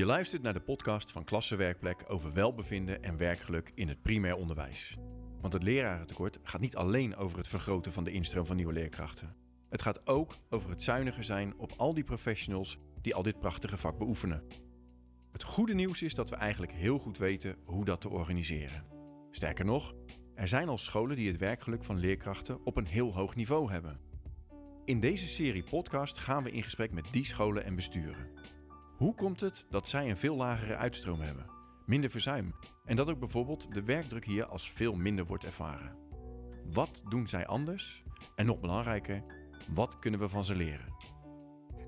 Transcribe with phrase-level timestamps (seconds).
[0.00, 4.96] Je luistert naar de podcast van Klassenwerkplek over welbevinden en werkgeluk in het primair onderwijs.
[5.40, 9.36] Want het lerarentekort gaat niet alleen over het vergroten van de instroom van nieuwe leerkrachten.
[9.68, 13.76] Het gaat ook over het zuiniger zijn op al die professionals die al dit prachtige
[13.76, 14.42] vak beoefenen.
[15.32, 18.84] Het goede nieuws is dat we eigenlijk heel goed weten hoe dat te organiseren.
[19.30, 19.94] Sterker nog,
[20.34, 24.00] er zijn al scholen die het werkgeluk van leerkrachten op een heel hoog niveau hebben.
[24.84, 28.58] In deze serie podcast gaan we in gesprek met die scholen en besturen.
[29.00, 31.46] Hoe komt het dat zij een veel lagere uitstroom hebben,
[31.86, 32.54] minder verzuim
[32.84, 35.96] en dat ook bijvoorbeeld de werkdruk hier als veel minder wordt ervaren?
[36.72, 38.04] Wat doen zij anders?
[38.34, 39.24] En nog belangrijker,
[39.74, 40.94] wat kunnen we van ze leren?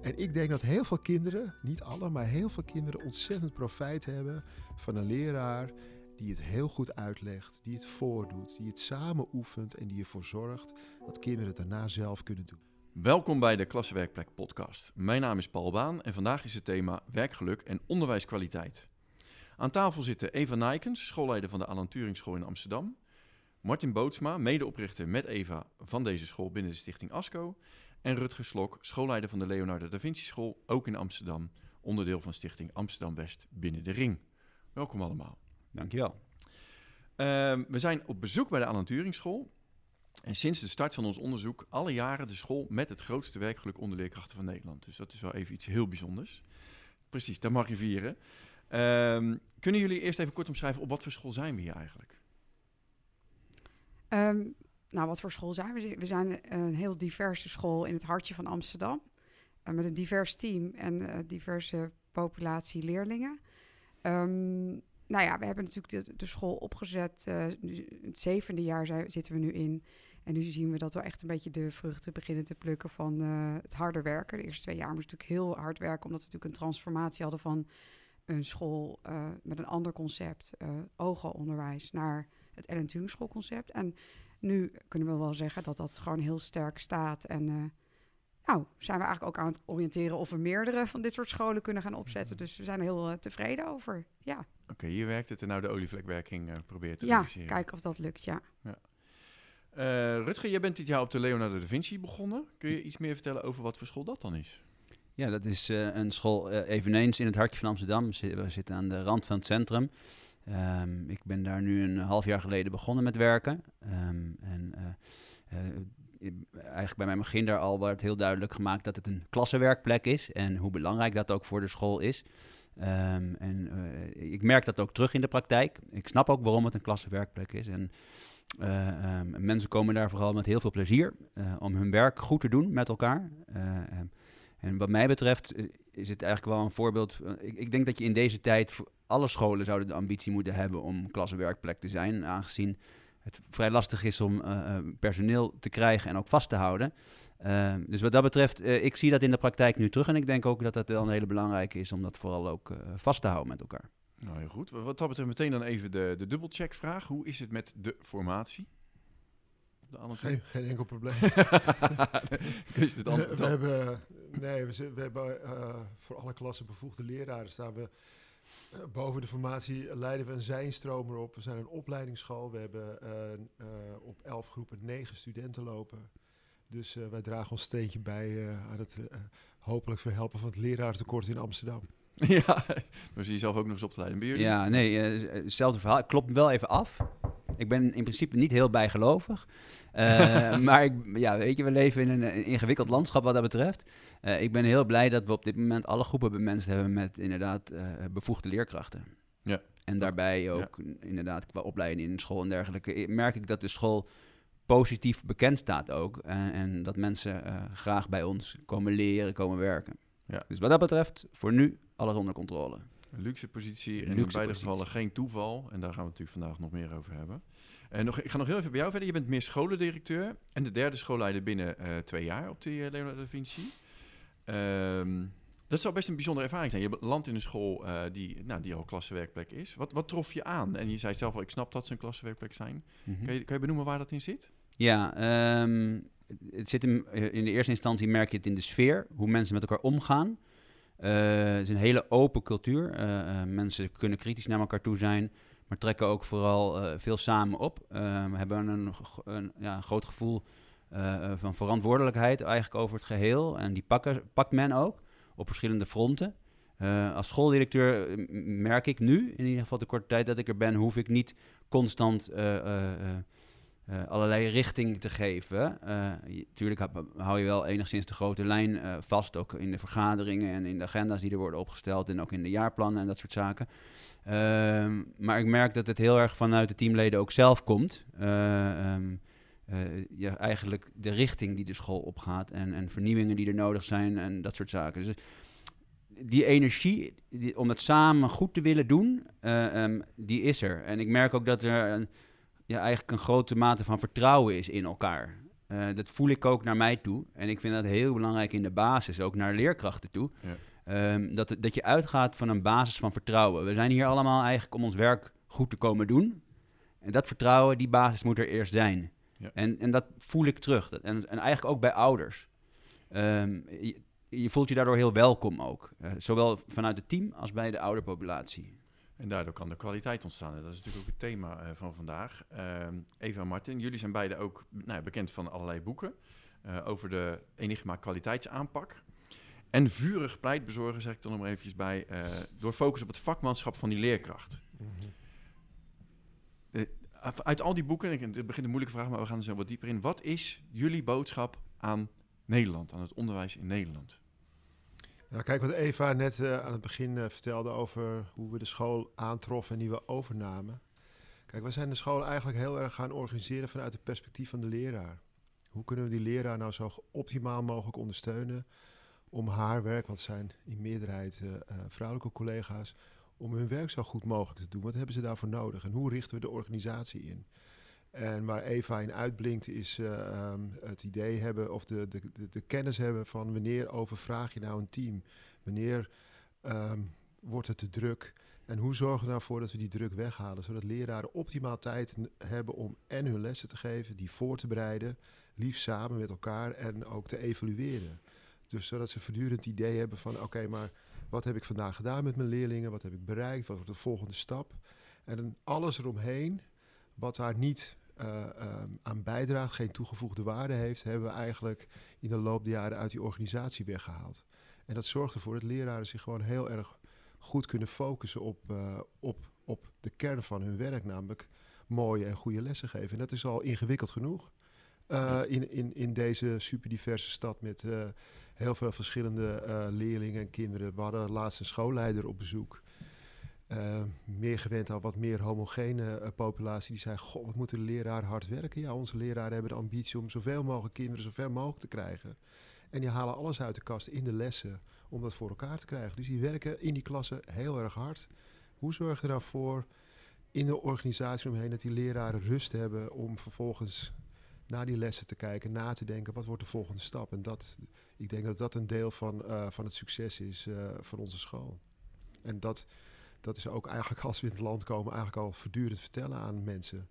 [0.00, 4.04] En ik denk dat heel veel kinderen, niet alle, maar heel veel kinderen ontzettend profijt
[4.04, 4.44] hebben
[4.76, 5.70] van een leraar
[6.16, 10.24] die het heel goed uitlegt, die het voordoet, die het samen oefent en die ervoor
[10.24, 10.72] zorgt
[11.06, 12.71] dat kinderen het daarna zelf kunnen doen.
[12.92, 14.92] Welkom bij de Klassenwerkplek podcast.
[14.94, 18.88] Mijn naam is Paul Baan en vandaag is het thema werkgeluk en onderwijskwaliteit.
[19.56, 22.96] Aan tafel zitten Eva Nijkens, schoolleider van de Alan Turing in Amsterdam.
[23.60, 27.56] Martin Bootsma, medeoprichter met Eva van deze school binnen de stichting ASCO.
[28.00, 31.50] En Rutger Slok, schoolleider van de Leonardo da Vinci School, ook in Amsterdam,
[31.80, 34.18] onderdeel van stichting Amsterdam-West binnen de Ring.
[34.72, 35.38] Welkom allemaal.
[35.70, 36.20] Dankjewel.
[37.16, 39.52] Ehm we zijn op bezoek bij de Alan Turing School.
[40.22, 43.78] En sinds de start van ons onderzoek alle jaren de school met het grootste werkgeluk
[43.80, 44.84] onder leerkrachten van Nederland.
[44.84, 46.42] Dus dat is wel even iets heel bijzonders.
[47.10, 48.16] Precies, dat mag je vieren.
[48.68, 52.20] Ehm, kunnen jullie eerst even kort omschrijven op wat voor school zijn we hier eigenlijk?
[54.08, 54.44] Ehm,
[54.90, 55.96] nou, wat voor school zijn we?
[55.98, 59.02] We zijn een heel diverse school in het hartje van Amsterdam.
[59.62, 63.40] eh, met een divers team en eh, diverse populatie leerlingen.
[64.00, 64.70] Ehm,
[65.06, 67.24] nou ja, we hebben natuurlijk de, school opgezet.
[67.26, 67.46] eh,
[68.02, 69.84] het zevende jaar zitten we nu in.
[70.24, 73.20] En nu zien we dat we echt een beetje de vruchten beginnen te plukken van
[73.20, 74.38] eh, het harder werken.
[74.38, 77.22] De eerste twee jaar moesten we natuurlijk heel hard werken, omdat we natuurlijk een transformatie
[77.22, 77.66] hadden van
[78.24, 83.70] een school eh, met een ander concept, eh OGO-onderwijs, naar het Ellen Turing schoolconcept.
[83.70, 83.94] En
[84.38, 87.24] nu kunnen we wel zeggen dat dat gewoon heel sterk staat.
[87.24, 87.72] En
[88.44, 91.62] nou, zijn we eigenlijk ook aan het oriënteren of we meerdere van dit soort scholen
[91.62, 92.36] kunnen gaan opzetten.
[92.36, 94.06] Dus we zijn er heel tevreden over.
[94.22, 97.48] Ja, Oké, hier werkt het en nou de olievlekwerking probeert te ja realiseren.
[97.48, 98.40] kijken of dat lukt, ja.
[98.62, 98.72] Eh,
[100.24, 102.46] Rutger, jij bent dit jaar op de Leonardo da Vinci begonnen.
[102.58, 104.62] Kun je iets meer vertellen over wat voor school dat dan is?
[105.14, 108.06] Ja, dat is eh, een school eh, eveneens in het hartje van Amsterdam.
[108.06, 109.90] We zi- we zitten aan de rand van het centrum.
[110.44, 113.64] Ehm, ik ben daar nu een half jaar geleden begonnen met werken.
[113.78, 116.32] Ehm, en eh, eh,
[116.62, 120.32] eigenlijk bij mijn begin daar al werd heel duidelijk gemaakt dat het een klassenwerkplek is.
[120.32, 122.24] En hoe belangrijk dat ook voor de school is.
[122.76, 123.68] Ehm, en
[124.16, 125.78] eh, ik merk dat ook terug in de praktijk.
[125.90, 127.66] Ik snap ook waarom het een klassenwerkplek is.
[127.66, 127.90] En
[128.58, 132.48] ehm, mensen komen daar vooral met heel veel plezier eh, om hun werk goed te
[132.48, 133.30] doen met elkaar.
[133.46, 134.06] Eh, ehm,
[134.60, 135.54] en wat mij betreft
[135.90, 137.18] is het eigenlijk wel een voorbeeld.
[137.38, 140.54] ik, ik denk dat je in deze tijd voor alle scholen zouden de ambitie moeten
[140.54, 142.78] hebben om klassenwerkplek te zijn, aangezien
[143.20, 144.42] het vrij lastig is om
[145.00, 146.92] personeel te krijgen en ook vast te houden.
[147.38, 150.26] Ehm, dus wat dat betreft, ik zie dat in de praktijk nu terug en ik
[150.26, 153.28] denk ook dat dat wel een hele belangrijke is om dat vooral ook vast te
[153.28, 153.90] houden met elkaar.
[154.22, 154.70] Nou, heel goed.
[154.70, 157.06] Wat dat betreft meteen dan even de, de dubbelcheckvraag.
[157.06, 158.66] Hoe is het met de formatie?
[159.90, 161.14] De Geen, geen enkel probleem.
[161.20, 161.30] Je
[162.74, 164.00] het We, antwoord we hebben,
[164.30, 167.88] nee, we, we hebben eh, voor alle klassen bevoegde leraren staan we
[168.70, 171.34] eh, boven de formatie leiden we een zijnstromer op.
[171.34, 172.50] We zijn een opleidingsschool.
[172.50, 173.66] We hebben eh,
[174.02, 176.10] op elf groepen negen studenten lopen.
[176.66, 178.96] Dus wij dragen ons steentje bij aan het
[179.58, 181.88] hopelijk verhelpen van het leraartekort in Amsterdam.
[182.36, 182.64] ja,
[183.14, 184.18] maar zie je zelf ook nog eens op te leiden.
[184.18, 184.44] Bij jullie?
[184.44, 185.98] Ja, nee, eh, hetzelfde verhaal.
[185.98, 186.96] Ik klop wel even af.
[187.56, 189.48] Ik ben in principe niet heel bijgelovig.
[189.92, 193.42] Eh, maar ik, ja, weet je, we leven in een eh, ingewikkeld landschap wat dat
[193.42, 193.90] betreft.
[194.20, 197.18] Eh, ik ben heel blij dat we op dit moment alle groepen bemenst hebben met
[197.18, 199.04] inderdaad eh, bevoegde leerkrachten.
[199.42, 199.60] Ja.
[199.84, 202.94] En daarbij ook inderdaad qua opleiding in school en dergelijke.
[202.94, 204.08] eh, Merk ik dat de school
[204.66, 206.16] positief bekend staat ook.
[206.18, 209.96] eh, en dat mensen eh, graag bij ons komen leren, komen werken.
[210.26, 210.42] Ja.
[210.48, 212.78] Dus wat dat betreft, voor nu alles onder controle.
[213.10, 214.54] Een luxe positie en in beide positie.
[214.54, 215.68] gevallen geen toeval.
[215.70, 217.42] En daar gaan we het natuurlijk vandaag nog meer over hebben.
[217.90, 219.08] En nog, ik ga nog heel even bij jou verder.
[219.08, 222.90] Je bent meer scholendirecteur en de derde schoolleider binnen eh, twee jaar op de eh,
[222.90, 223.70] Leonardo da Vinci.
[224.44, 225.24] Ehm,
[225.72, 226.82] dat zou best een bijzondere ervaring zijn.
[226.82, 229.74] Je landt in een school eh, die, nou, die al klassenwerkplek is.
[229.74, 230.76] Wat, wat trof je aan?
[230.76, 232.84] En je zei zelf al, ik snap dat ze een klassenwerkplek zijn.
[233.04, 233.24] Mhm.
[233.24, 234.52] Kan, je, kan je benoemen waar dat in zit?
[234.76, 236.00] Ja, ehm,
[236.50, 239.54] het zit eh, in de eerste instantie merk je het in de sfeer, hoe mensen
[239.54, 240.38] met elkaar omgaan.
[241.02, 242.90] Eh, het is een hele open cultuur.
[242.90, 245.32] Eh, eh, mensen kunnen kritisch naar elkaar toe zijn,
[245.68, 247.78] maar trekken ook vooral veel samen op.
[247.88, 248.94] We hebben een,
[249.24, 250.42] een, ja, groot gevoel
[251.36, 253.58] van verantwoordelijkheid eigenlijk over het geheel.
[253.58, 255.02] En die pakken, pakt men ook
[255.36, 256.34] op verschillende fronten.
[257.14, 260.74] Als schooldirecteur merk ik nu, in ieder geval de korte tijd dat ik er ben,
[260.74, 261.34] hoef ik niet
[261.68, 262.30] constant
[263.84, 265.78] eh, allerlei richting te geven.
[266.48, 266.80] Natuurlijk
[267.16, 270.78] hou je wel enigszins de grote lijn eh, vast, ook in de vergaderingen en in
[270.78, 273.68] de agenda's die er worden opgesteld en ook in de jaarplannen en dat soort zaken.
[274.24, 278.04] Ehm, maar ik merk dat het heel erg vanuit de teamleden ook zelf komt.
[279.72, 279.78] Eh,
[280.16, 284.18] ja, eigenlijk de richting die de school opgaat en, en vernieuwingen die er nodig zijn
[284.18, 285.04] en dat soort zaken.
[285.04, 285.14] Dus
[286.08, 287.14] die energie
[287.54, 290.84] om het samen goed te willen doen, eh, ehm, die is er.
[290.84, 292.08] En ik merk ook dat er een,
[292.72, 295.36] ja, eigenlijk een grote mate van vertrouwen is in elkaar.
[295.66, 297.24] Eh, dat voel ik ook naar mij toe.
[297.32, 300.30] En ik vind dat heel belangrijk in de basis, ook naar leerkrachten toe.
[300.40, 300.56] Ja.
[300.84, 303.64] Ehm, dat, dat je uitgaat van een basis van vertrouwen.
[303.64, 306.42] We zijn hier allemaal eigenlijk om ons werk goed te komen doen.
[307.00, 309.10] En dat vertrouwen, die basis moet er eerst zijn.
[309.36, 309.50] Ja.
[309.54, 310.88] En, en dat voel ik terug.
[310.88, 312.48] Dat, en, en eigenlijk ook bij ouders.
[313.08, 315.92] Ehm, je, je voelt je daardoor heel welkom ook.
[315.98, 318.80] Eh, zowel vanuit het team als bij de ouderpopulatie.
[319.22, 320.54] En daardoor kan de kwaliteit ontstaan.
[320.56, 322.42] En dat is natuurlijk ook het thema eh, van vandaag.
[322.48, 326.14] Ehm, Eva en Martin, jullie zijn beide ook nou, bekend van allerlei boeken
[326.62, 329.02] eh, over de Enigma kwaliteitsaanpak.
[329.70, 332.26] En vurig pleitbezorgen, zeg ik dan nog maar eventjes bij, eh,
[332.58, 334.60] door focus op het vakmanschap van die leerkracht.
[336.70, 336.82] Eh,
[337.42, 339.54] uit al die boeken, ik- het begint een moeilijke vraag, maar we gaan er zo
[339.54, 340.00] wat dieper in.
[340.00, 342.08] Wat is jullie boodschap aan
[342.44, 344.21] Nederland, aan het onderwijs in Nederland?
[345.40, 349.12] Kijk wat Eva net eh, aan het begin eh, vertelde over hoe we de school
[349.14, 350.80] aantroffen en die we overnamen.
[351.46, 354.66] Kijk, we zijn de school eigenlijk heel erg gaan organiseren vanuit het perspectief van de
[354.66, 355.22] leraar.
[355.70, 358.66] Hoe kunnen we die leraar nou zo optimaal mogelijk ondersteunen
[359.28, 362.94] om haar werk, wat zijn in meerderheid eh, vrouwelijke collega's,
[363.36, 364.82] om hun werk zo goed mogelijk te doen?
[364.82, 367.46] Wat hebben ze daarvoor nodig en hoe richten we de organisatie in?
[368.12, 372.20] En waar Eva in uitblinkt is eh, ehm, het idee hebben of de, de,
[372.50, 375.22] de, kennis hebben van wanneer overvraag je nou een team?
[375.62, 376.10] Wanneer
[376.60, 377.00] ehm,
[377.40, 378.32] wordt het te druk?
[378.64, 380.64] En hoe zorgen we nou voor dat we die druk weghalen?
[380.64, 385.18] Zodat leraren optimaal tijd hebben om en hun lessen te geven, die voor te bereiden,
[385.54, 388.20] liefst samen met elkaar en ook te evalueren.
[388.66, 390.90] Dus zodat ze voortdurend het idee hebben van oké, maar
[391.28, 392.90] wat heb ik vandaag gedaan met mijn leerlingen?
[392.90, 393.66] Wat heb ik bereikt?
[393.66, 394.72] Wat wordt de volgende stap?
[395.24, 396.60] En alles eromheen,
[397.14, 401.88] wat daar niet eh, ehm, aan bijdraagt, geen toegevoegde waarde heeft, hebben we eigenlijk
[402.18, 404.44] in de loop der jaren uit die organisatie weggehaald.
[404.86, 406.98] En dat zorgt ervoor dat leraren zich gewoon heel erg
[407.38, 411.48] goed kunnen focussen op, eh, op, op de kern van hun werk, namelijk
[411.86, 413.10] mooie en goede lessen geven.
[413.10, 414.50] En dat is al ingewikkeld genoeg
[415.06, 417.84] eh, in, in, in deze superdiverse stad met
[418.54, 420.94] heel veel verschillende leerlingen en kinderen.
[420.94, 422.82] We hadden laatst een schoolleider op bezoek.
[423.72, 426.92] Eh, meer gewend aan wat meer homogene eh, populatie.
[426.92, 428.80] Die zei, goh, wat moeten de leraren hard werken?
[428.80, 432.36] Ja, onze leraren hebben de ambitie om zoveel mogelijk kinderen zover mogelijk te krijgen.
[432.90, 435.86] En die halen alles uit de kast in de lessen om dat voor elkaar te
[435.86, 436.16] krijgen.
[436.16, 438.28] Dus die werken in die klassen heel erg hard.
[438.74, 439.86] Hoe zorg je ervoor
[440.50, 444.12] in de organisatie omheen dat die leraren rust hebben om vervolgens
[444.66, 447.32] naar die lessen te kijken, na te denken, wat wordt de volgende stap?
[447.32, 447.76] En dat,
[448.16, 450.68] ik denk dat dat een deel van, eh, van het succes is
[451.00, 451.78] van onze school.
[452.42, 452.86] En dat,
[453.42, 456.64] dat is ook eigenlijk als we in het land komen, eigenlijk al voortdurend vertellen aan
[456.64, 457.08] mensen.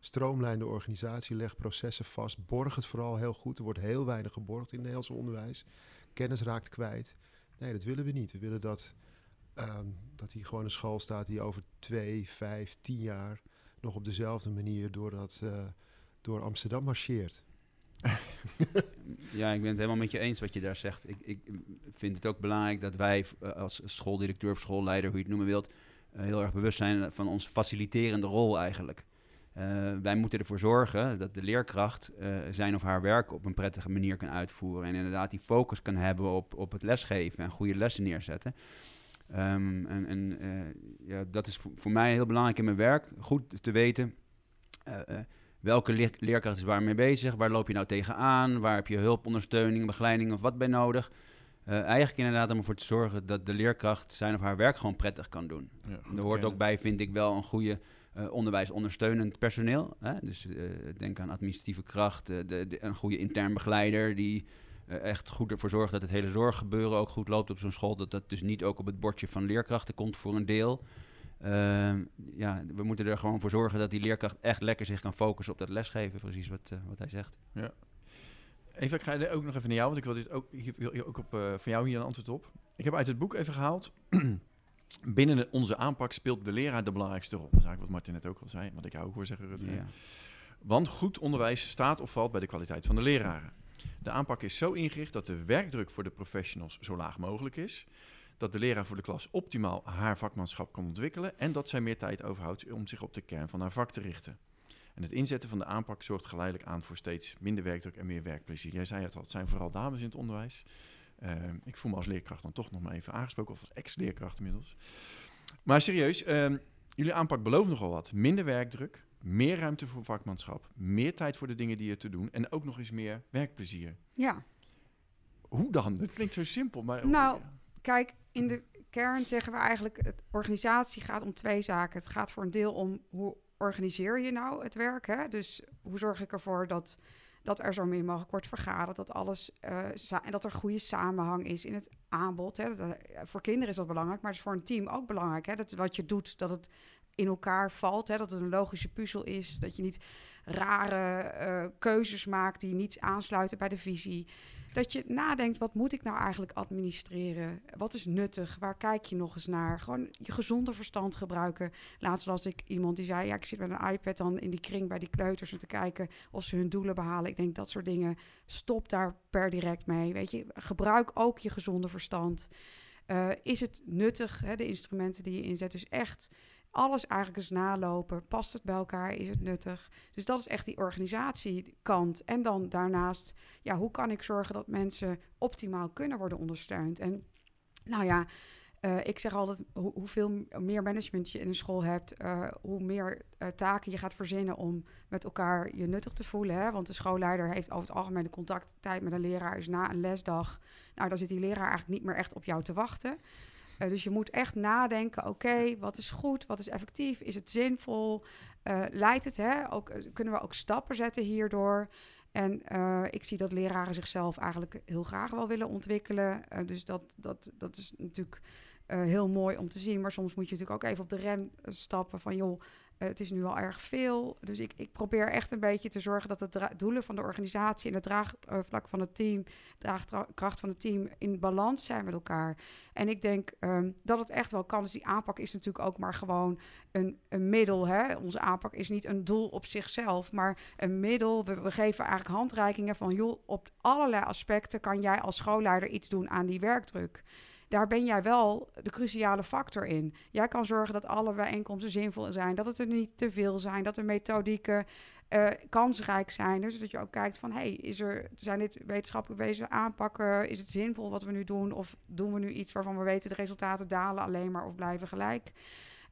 [0.00, 3.58] Stroomlijn de organisatie, leg processen vast, borg het vooral heel goed.
[3.58, 5.64] Er wordt heel weinig geborgd in het Nederlands onderwijs.
[6.12, 7.16] Kennis raakt kwijt.
[7.58, 8.32] Nee, dat willen we niet.
[8.32, 8.94] We willen dat,
[9.54, 9.86] ehm,
[10.16, 13.42] dat hier gewoon een school staat die over twee, vijf, tien jaar
[13.80, 15.64] nog op dezelfde manier door, dat, eh,
[16.20, 17.44] door Amsterdam marcheert.
[19.32, 21.08] Ja, ik ben het helemaal met je eens wat je daar zegt.
[21.08, 21.38] Ik, ik
[21.94, 25.52] vind het ook belangrijk dat wij eh, als schooldirecteur of schoolleider, hoe je het noemen
[25.52, 25.68] wilt,
[26.10, 29.04] eh, heel erg bewust zijn van onze faciliterende rol eigenlijk.
[29.52, 29.64] Eh,
[30.02, 32.10] wij moeten ervoor zorgen dat de leerkracht
[32.50, 34.88] zijn of haar werk op een prettige manier kan uitvoeren.
[34.88, 38.54] En inderdaad die focus kan hebben op, op het lesgeven en goede lessen neerzetten.
[39.30, 40.38] Ehm, en
[41.06, 43.08] ja, dat is voor, voor mij heel belangrijk in mijn werk.
[43.18, 44.14] Goed te weten
[45.62, 47.34] welke leer- leerkracht is waar mee bezig.
[47.34, 48.60] Waar loop je nou tegenaan?
[48.60, 51.12] Waar heb je hulp, ondersteuning, begeleiding of wat bij nodig?
[51.64, 54.96] Eh, eigenlijk inderdaad om ervoor te zorgen dat de leerkracht zijn of haar werk gewoon
[54.96, 55.70] prettig kan doen.
[55.88, 56.44] Ja, Er hoort kennen.
[56.44, 57.78] ook bij, vind ik wel, een goede
[58.12, 59.96] eh, onderwijsondersteunend personeel.
[60.00, 60.12] Hè?
[60.22, 60.54] Dus eh,
[60.98, 64.44] denk aan administratieve kracht, de, de- een goede intern begeleider die
[64.86, 67.96] echt goed ervoor zorgt dat het hele zorggebeuren ook goed loopt op zo'n school.
[67.96, 70.82] Dat dat dus niet ook op het bordje van leerkrachten komt voor een deel.
[71.42, 75.12] Ehm, ja, we moeten er gewoon voor zorgen dat die leerkracht echt lekker zich kan
[75.14, 76.20] focussen op dat lesgeven.
[76.20, 77.36] Precies wat, eh, wat hij zegt.
[78.74, 80.72] Even, ik ga er ook nog even naar jou, want ik wil dit ook, ik
[80.76, 82.50] wil hier ook op, eh, van jou hier een antwoord op.
[82.76, 83.92] Ik heb uit het boek even gehaald.
[85.04, 87.48] Binnen de- onze aanpak speelt de leraar de belangrijkste rol.
[87.50, 89.48] Dat is eigenlijk wat Martin net ook al zei, wat ik jou ook hoor zeggen,
[89.48, 89.74] Rutger.
[89.74, 89.86] Ja.
[90.62, 93.52] Want goed onderwijs staat of valt bij de kwaliteit van de leraren.
[93.98, 97.86] De aanpak is zo ingericht dat de werkdruk voor de professionals zo laag mogelijk is.
[98.42, 101.98] Dat de leraar voor de klas optimaal haar vakmanschap kan ontwikkelen en dat zij meer
[101.98, 104.38] tijd overhoudt om zich op de kern van haar vak te richten.
[104.94, 108.22] En het inzetten van de aanpak zorgt geleidelijk aan voor steeds minder werkdruk en meer
[108.22, 108.72] werkplezier.
[108.72, 110.64] Jij zei het al, het zijn vooral dames in het onderwijs.
[111.18, 114.38] Ehm, ik voel me als leerkracht dan toch nog maar even aangesproken, of als ex-leerkracht
[114.38, 114.76] inmiddels.
[115.62, 116.56] Maar serieus, ehm,
[116.94, 118.12] jullie aanpak belooft nogal wat.
[118.12, 122.30] Minder werkdruk, meer ruimte voor vakmanschap, meer tijd voor de dingen die je te doen
[122.32, 123.96] en ook nog eens meer werkplezier.
[124.12, 124.42] Ja,
[125.48, 125.98] Hoe dan?
[125.98, 127.06] Het klinkt zo simpel, maar...
[127.06, 127.40] Nou,
[127.82, 129.98] kijk, in de kern zeggen we eigenlijk...
[130.04, 131.98] het organisatie gaat om twee zaken.
[131.98, 135.06] Het gaat voor een deel om hoe organiseer je nou het werk.
[135.06, 135.28] Hè?
[135.28, 136.98] Dus hoe zorg ik ervoor dat,
[137.42, 138.96] dat er zo min mogelijk wordt vergaderd...
[138.96, 142.56] dat, alles, en dat er goede samenhang is in het aanbod.
[142.56, 142.74] Hè?
[142.74, 145.46] Dat, eh, voor kinderen is dat belangrijk, maar het is voor een team ook belangrijk.
[145.46, 145.54] Hè?
[145.54, 146.68] Dat wat je doet, dat het
[147.14, 148.08] in elkaar valt.
[148.08, 148.16] Hè?
[148.16, 149.58] Dat het een logische puzzel is.
[149.58, 150.04] Dat je niet
[150.44, 154.26] rare eh, keuzes maakt die niet aansluiten bij de visie.
[154.72, 157.62] Dat je nadenkt, wat moet ik nou eigenlijk administreren?
[157.76, 158.56] Wat is nuttig?
[158.60, 159.80] Waar kijk je nog eens naar?
[159.80, 161.72] Gewoon je gezonde verstand gebruiken.
[161.98, 164.60] Laatst las ik iemand die zei, ja, ik zit met een iPad dan in die
[164.60, 165.52] kring bij die kleuters...
[165.52, 167.30] en te kijken of ze hun doelen behalen.
[167.30, 170.12] Ik denk, dat soort dingen, stop daar per direct mee.
[170.12, 172.48] Weet je, gebruik ook je gezonde verstand.
[173.06, 175.72] Eh, is het nuttig, hè, de instrumenten die je inzet?
[175.72, 176.30] Dus echt
[176.72, 178.26] alles eigenlijk eens nalopen.
[178.26, 179.12] Past het bij elkaar?
[179.12, 179.90] Is het nuttig?
[180.14, 182.24] Dus dat is echt die organisatiekant.
[182.24, 186.98] En dan daarnaast, ja, hoe kan ik zorgen dat mensen optimaal kunnen worden ondersteund?
[186.98, 187.26] En
[187.84, 188.26] nou ja,
[188.82, 192.82] eh, ik zeg altijd, hoe, hoeveel meer management je in een school hebt, eh, hoe
[192.82, 196.56] meer eh, taken je gaat verzinnen om met elkaar je nuttig te voelen.
[196.56, 196.70] Hè?
[196.70, 200.00] Want de schoolleider heeft over het algemeen de contacttijd met een leraar is na een
[200.00, 200.60] lesdag.
[200.94, 203.18] Nou, dan zit die leraar eigenlijk niet meer echt op jou te wachten.
[203.82, 207.50] Eh, dus je moet echt nadenken, oké, wat is goed, wat is effectief, is het
[207.50, 208.24] zinvol,
[208.62, 209.72] Eh, leidt het, hè?
[209.72, 211.88] Ook, eh, kunnen we ook stappen zetten hierdoor?
[212.32, 212.62] En
[213.10, 216.44] ik zie dat leraren zichzelf eigenlijk heel graag wel willen ontwikkelen.
[216.66, 218.40] Dus dat, dat, dat is natuurlijk
[218.86, 220.00] heel mooi om te zien.
[220.00, 222.60] Maar soms moet je natuurlijk ook even op de rem stappen van joh,
[223.06, 224.36] het is nu al erg veel.
[224.40, 227.88] Dus ik, ik probeer echt een beetje te zorgen dat de doelen van de organisatie
[227.88, 229.44] en het draagvlak van het team,
[229.78, 232.56] draagkracht van het team in balans zijn met elkaar.
[232.92, 234.82] En ik denk ehm, dat het echt wel kan.
[234.82, 237.86] Dus die aanpak is natuurlijk ook maar gewoon een, een middel.
[237.86, 238.16] Hè?
[238.16, 241.44] Onze aanpak is niet een doel op zichzelf, maar een middel.
[241.44, 246.08] We, we geven eigenlijk handreikingen van, joh, op allerlei aspecten kan jij als schoolleider iets
[246.08, 247.22] doen aan die werkdruk.
[247.72, 250.14] Daar ben jij wel de cruciale factor in.
[250.30, 253.82] Jij kan zorgen dat alle bijeenkomsten zinvol zijn, dat het er niet te veel zijn,
[253.82, 254.86] dat de methodieken
[255.28, 256.60] eh, kansrijk zijn.
[256.60, 260.48] Dus dat je ook kijkt van, hey, is er, zijn dit wetenschappelijk wezen aanpakken?
[260.48, 261.72] Is het zinvol wat we nu doen?
[261.72, 265.08] Of doen we nu iets waarvan we weten de resultaten dalen alleen maar of blijven
[265.08, 265.52] gelijk?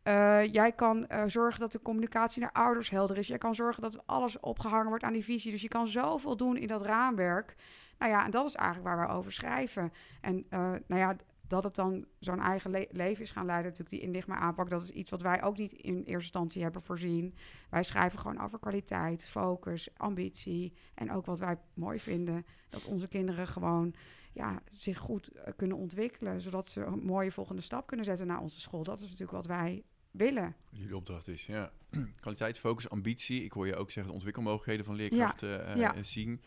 [0.02, 3.26] Eh, jij kan eh, zorgen dat de communicatie naar ouders helder is.
[3.26, 5.50] Jij kan zorgen dat alles opgehangen wordt aan die visie.
[5.50, 7.55] Dus je kan zoveel doen in dat raamwerk.
[7.99, 9.93] Nou ja, en dat is eigenlijk waar we over schrijven.
[10.21, 11.17] En eh, nou ja,
[11.50, 14.83] dat het dan zo'n eigen le- leven is gaan leiden, natuurlijk die indigma aanpak, dat
[14.83, 17.35] is iets wat wij ook niet in eerste instantie hebben voorzien.
[17.71, 23.09] Wij schrijven gewoon over kwaliteit, focus, ambitie en ook wat wij mooi vinden, dat onze
[23.09, 23.95] kinderen gewoon
[24.33, 28.40] ja, zich goed eh, kunnen ontwikkelen, zodat ze een mooie volgende stap kunnen zetten naar
[28.40, 28.83] onze school.
[28.83, 30.54] Dat is natuurlijk wat wij willen.
[30.71, 31.73] Jullie opdracht is, ja.
[32.21, 33.45] Kwaliteit, focus, ambitie.
[33.45, 35.95] Ik hoor je ook zeggen de ontwikkelmogelijkheden van leerkrachten eh, ja.
[35.95, 36.42] eh, zien.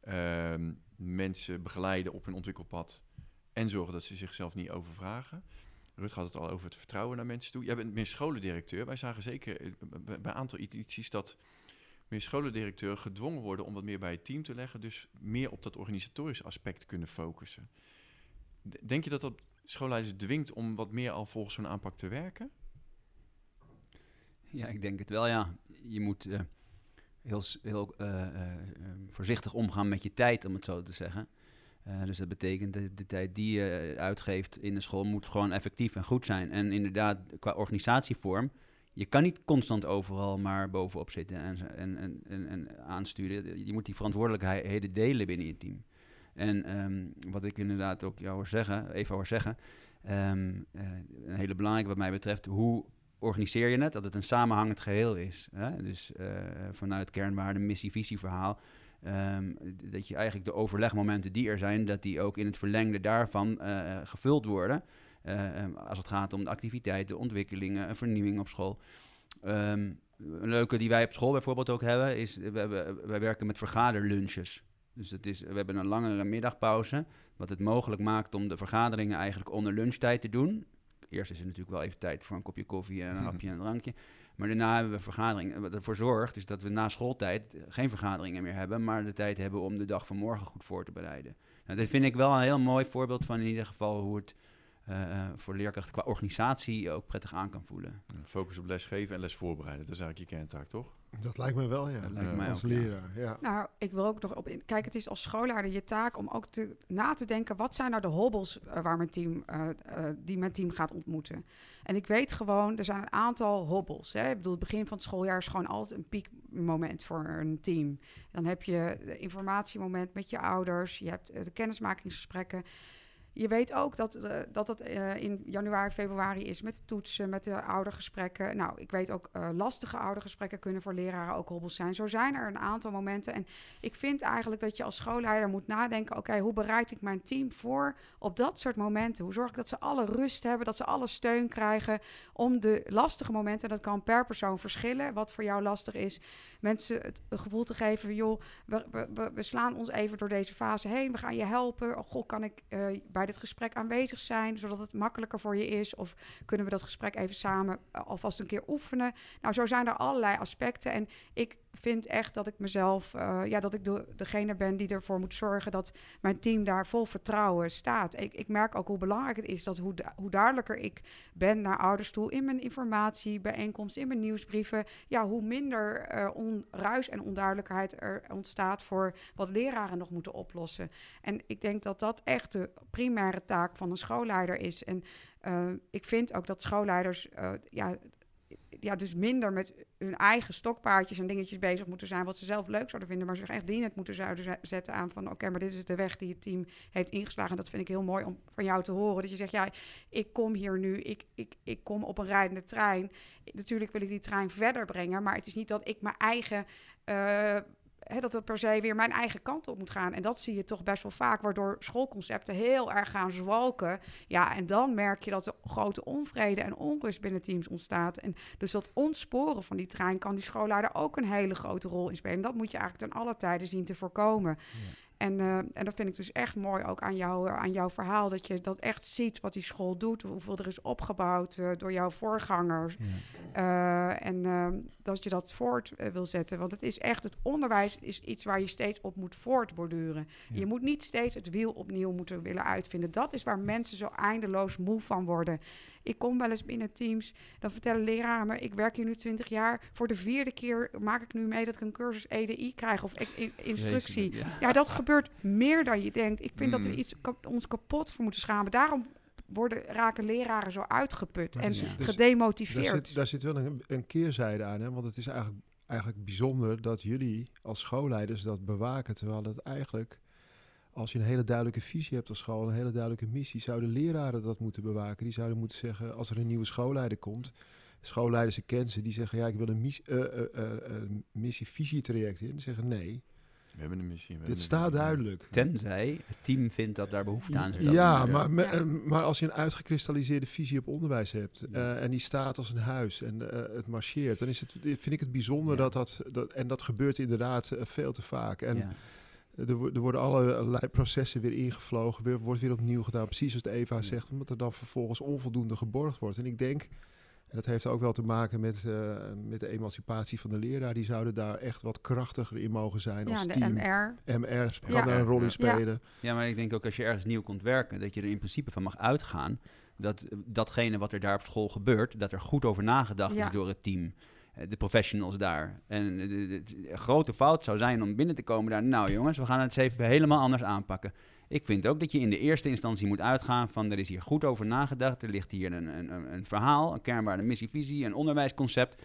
[0.00, 3.04] Ehm, mensen begeleiden op hun ontwikkelpad
[3.56, 5.44] en zorgen dat ze zichzelf niet overvragen.
[5.94, 7.64] Rut had het al over het vertrouwen naar mensen toe.
[7.64, 8.86] Jij bent meer scholendirecteur.
[8.86, 9.70] Wij zagen zeker eh,
[10.04, 11.36] bij een aantal edities dat
[12.08, 14.80] meer scholendirecteuren gedwongen worden om wat meer bij het team te leggen.
[14.80, 17.70] Dus meer op dat organisatorisch aspect kunnen focussen.
[18.82, 22.50] Denk je dat dat schoolleiders dwingt om wat meer al volgens zo'n aanpak te werken?
[24.46, 25.54] Ja, ik denk het wel, ja.
[25.82, 26.40] Je moet eh,
[27.22, 28.54] heel, heel eh,
[29.06, 31.28] voorzichtig omgaan met je tijd, om het zo te zeggen.
[31.86, 35.26] Eh, dus dat betekent dat de tijd die je eh, uitgeeft in de school moet
[35.26, 36.52] gewoon effectief en goed zijn.
[36.52, 38.50] En inderdaad, qua organisatievorm,
[38.92, 43.66] je kan niet constant overal maar bovenop zitten en, en, en, en, en aansturen.
[43.66, 45.82] Je moet die verantwoordelijkheden delen binnen je team.
[46.34, 49.56] En ehm, wat ik inderdaad ook jou zeggen, even hoor zeggen,
[50.02, 50.82] ehm, eh,
[51.26, 52.84] een hele belangrijke wat mij betreft, hoe
[53.18, 53.92] organiseer je het?
[53.92, 55.48] Dat het een samenhangend geheel is.
[55.54, 55.82] Hè?
[55.82, 56.26] Dus eh,
[56.72, 58.60] vanuit kernwaarde, missie, visie, verhaal.
[59.06, 59.52] Ehm,
[59.90, 63.60] dat je eigenlijk de overlegmomenten die er zijn, dat die ook in het verlengde daarvan
[63.60, 64.82] eh, gevuld worden.
[65.22, 68.78] Eh, ehm, als het gaat om de activiteiten, ontwikkelingen, en vernieuwing op school.
[69.42, 73.46] Ehm, een leuke die wij op school bijvoorbeeld ook hebben, is we hebben, wij werken
[73.46, 74.62] met vergaderlunches.
[74.92, 77.04] Dus het is, we hebben een langere middagpauze,
[77.36, 80.66] wat het mogelijk maakt om de vergaderingen eigenlijk onder lunchtijd te doen.
[81.08, 83.52] Eerst is er natuurlijk wel even tijd voor een kopje koffie en een hapje en
[83.52, 83.94] een drankje.
[84.36, 85.60] Maar daarna hebben we vergaderingen.
[85.60, 89.38] Wat ervoor zorgt is dat we na schooltijd geen vergaderingen meer hebben, maar de tijd
[89.38, 91.36] hebben om de dag van morgen goed voor te bereiden.
[91.66, 94.34] Nou, dit vind ik wel een heel mooi voorbeeld van in ieder geval hoe het
[94.84, 98.02] eh, voor leerkrachten qua organisatie ook prettig aan kan voelen.
[98.24, 99.86] Focus op lesgeven en les voorbereiden.
[99.86, 100.95] Dat is eigenlijk je kerntaak, toch?
[101.20, 102.00] Dat lijkt me wel, ja.
[102.00, 103.36] Dat lijkt Ja, mij als ook, leraar, ja.
[103.40, 104.64] Nou, ik wil ook nog op in.
[104.64, 107.90] Kijk, het is als schoolleider je taak om ook te, na te denken: wat zijn
[107.90, 111.44] nou de hobbels eh, waar mijn team, eh, eh, die mijn team gaat ontmoeten?
[111.82, 114.12] En ik weet gewoon, er zijn een aantal hobbels.
[114.12, 114.30] Hè?
[114.30, 117.98] Ik bedoel, het begin van het schooljaar is gewoon altijd een piekmoment voor een team.
[118.30, 122.64] Dan heb je de informatiemoment met je ouders, je hebt de kennismakingsgesprekken.
[123.38, 127.28] Je weet ook dat, eh, dat het eh, in januari, februari is met de toetsen,
[127.28, 128.56] met de oudergesprekken.
[128.56, 131.94] Nou, ik weet ook eh, lastige oudergesprekken kunnen voor leraren ook hobbels zijn.
[131.94, 133.34] Zo zijn er een aantal momenten.
[133.34, 133.46] En
[133.80, 137.52] ik vind eigenlijk dat je als schoolleider moet nadenken: oké, hoe bereid ik mijn team
[137.52, 139.24] voor op dat soort momenten?
[139.24, 141.98] Hoe zorg ik dat ze alle rust hebben, dat ze alle steun krijgen
[142.32, 146.20] om de lastige momenten, dat kan per persoon verschillen, wat voor jou lastig is,
[146.60, 151.18] mensen het gevoel te geven: joh, we, slaan ons even door deze fase heen, we
[151.18, 151.98] gaan je helpen.
[151.98, 155.66] Oh, goh, kan ik eh, bij dit gesprek aanwezig zijn, zodat het makkelijker voor je
[155.66, 155.94] is?
[155.94, 156.14] Of
[156.44, 159.14] kunnen we dat gesprek even samen eh, alvast een keer oefenen?
[159.40, 160.92] Nou, zo zijn er allerlei aspecten.
[160.92, 164.88] En ik vind echt dat ik mezelf, eh, ja, dat ik de, degene ben die
[164.88, 168.20] ervoor moet zorgen dat mijn team daar vol vertrouwen staat.
[168.20, 171.00] Ik, ik merk ook hoe belangrijk het is dat hoe, hoe duidelijker ik
[171.32, 176.30] ben naar ouders toe in mijn informatie, bijeenkomsten, in mijn nieuwsbrieven, ja, hoe minder eh,
[176.34, 180.90] onruis en onduidelijkheid er ontstaat voor wat leraren nog moeten oplossen.
[181.20, 184.84] En ik denk dat dat echt de primaire taak van een schoolleider is.
[184.84, 185.02] En
[185.40, 187.96] eh, ik vind ook dat schoolleiders eh, ja,
[188.80, 192.66] ja, dus minder met hun eigen stokpaardjes en dingetjes bezig moeten zijn wat ze zelf
[192.66, 195.60] leuk zouden vinden, maar zich echt dienend moeten zouden ze- zetten aan van oké, maar
[195.60, 197.50] dit is de weg die het team heeft ingeslagen.
[197.50, 199.20] En dat vind ik heel mooi om van jou te horen.
[199.22, 199.68] Dat je zegt, ja,
[200.08, 203.10] ik kom hier nu, ik, ik, ik kom op een rijdende trein.
[203.52, 206.66] Natuurlijk wil ik die trein verder brengen, maar het is niet dat ik mijn eigen...
[207.04, 207.56] eh,
[208.20, 210.12] dat het per se weer mijn eigen kant op moet gaan.
[210.12, 214.00] En dat zie je toch best wel vaak, waardoor schoolconcepten heel erg gaan zwalken.
[214.26, 218.18] Ja, en dan merk je dat er grote onvrede en onrust binnen teams ontstaat.
[218.18, 222.08] En dus dat ontsporen van die trein kan die schoolleider ook een hele grote rol
[222.08, 222.36] in spelen.
[222.36, 224.58] En dat moet je eigenlijk ten alle tijden zien te voorkomen.
[225.16, 228.28] En, eh, en dat vind ik dus echt mooi ook aan, jou, aan jouw verhaal.
[228.28, 230.22] Dat je dat echt ziet wat die school doet.
[230.22, 232.96] Hoeveel er is opgebouwd eh, door jouw voorgangers.
[233.52, 234.66] Eh, en eh,
[235.02, 236.58] dat je dat voort eh, wil zetten.
[236.58, 240.28] Want het is echt, het onderwijs is iets waar je steeds op moet voortborduren.
[240.48, 240.58] Ja.
[240.58, 243.10] Je moet niet steeds het wiel opnieuw moeten willen uitvinden.
[243.10, 245.60] Dat is waar mensen zo eindeloos moe van worden.
[246.02, 248.58] Ik kom wel eens binnen teams, dan vertellen leraren me...
[248.58, 251.64] ik werk hier nu 20 jaar, voor de vierde keer maak ik nu mee...
[251.64, 254.34] dat ik een cursus EDI krijg of in- instructie.
[254.60, 255.05] Ja, dat gebeurt
[255.42, 256.44] meer dan je denkt.
[256.44, 256.98] Ik vind dat we Mm.
[256.98, 258.70] iets kap- ons kapot voor moeten schamen.
[258.70, 259.06] Daarom
[259.46, 261.78] worden, raken leraren zo uitgeput Maar en Ja.
[261.78, 262.86] zit- dus- gedemotiveerd.
[262.86, 264.90] Daar zit, daar zit wel een, een keerzijde aan, hè?
[264.90, 270.18] want het is eigenlijk, eigenlijk bijzonder dat jullie als schoolleiders dat bewaken, terwijl het eigenlijk,
[270.92, 274.42] als je een hele duidelijke visie hebt als school, een hele duidelijke missie, zouden leraren
[274.42, 275.24] dat moeten bewaken.
[275.24, 277.52] Die zouden moeten zeggen, als er een nieuwe schoolleider komt,
[278.00, 282.40] schoolleiders kennen ze, die zeggen, ja, ik wil een mis, eh, eh, eh, een missie-visie-traject
[282.40, 282.50] in.
[282.50, 283.22] Die zeggen, nee,
[283.76, 284.98] We hebben een hebben dit staat missie.
[285.00, 285.48] duidelijk.
[285.50, 287.90] Tenzij het team vindt dat daar behoefte aan is.
[287.90, 291.94] Ja, maar, eh, maar als je een uitgekristalliseerde visie op onderwijs hebt Ja.
[291.96, 295.10] eh, en die staat als een huis en eh, het marcheert, dan is het, vind
[295.12, 295.82] ik het bijzonder Ja.
[295.82, 298.62] dat, dat, dat, en dat gebeurt inderdaad veel te vaak.
[298.62, 298.92] En Ja.
[299.56, 303.70] er, er worden allerlei processen weer ingevlogen, weer, wordt weer opnieuw gedaan, precies zoals de
[303.70, 304.02] Eva Ja.
[304.02, 306.38] zegt, omdat er dan vervolgens onvoldoende geborgd wordt.
[306.38, 306.88] En ik denk,
[307.48, 309.16] en dat heeft ook wel te maken met, eh,
[309.48, 313.26] met de emancipatie van de leraar, die zouden daar echt wat krachtiger in mogen zijn
[313.26, 313.72] ja, als de team.
[313.72, 314.14] MR.
[314.38, 315.02] MR kan Ja.
[315.02, 315.50] daar een rol in Ja.
[315.50, 316.00] spelen.
[316.20, 318.38] Ja, maar ik denk ook als je ergens nieuw komt werken, dat je er in
[318.38, 319.60] principe van mag uitgaan
[319.96, 323.46] dat eh, datgene wat er daar op school gebeurt, dat er goed over nagedacht Ja.
[323.46, 324.12] is door het team.
[324.54, 325.80] eh, De professionals daar.
[325.86, 328.82] En de, de- de- de grote fout zou zijn om binnen te komen daar.
[328.82, 331.12] Nou jongens, we gaan het eens even helemaal anders aanpakken.
[331.48, 334.22] Ik vind ook dat je in de eerste instantie moet uitgaan van er is hier
[334.22, 335.22] goed over nagedacht.
[335.22, 339.02] Er ligt hier een, een, een- een verhaal, een kernwaarde, missie, visie, een onderwijsconcept.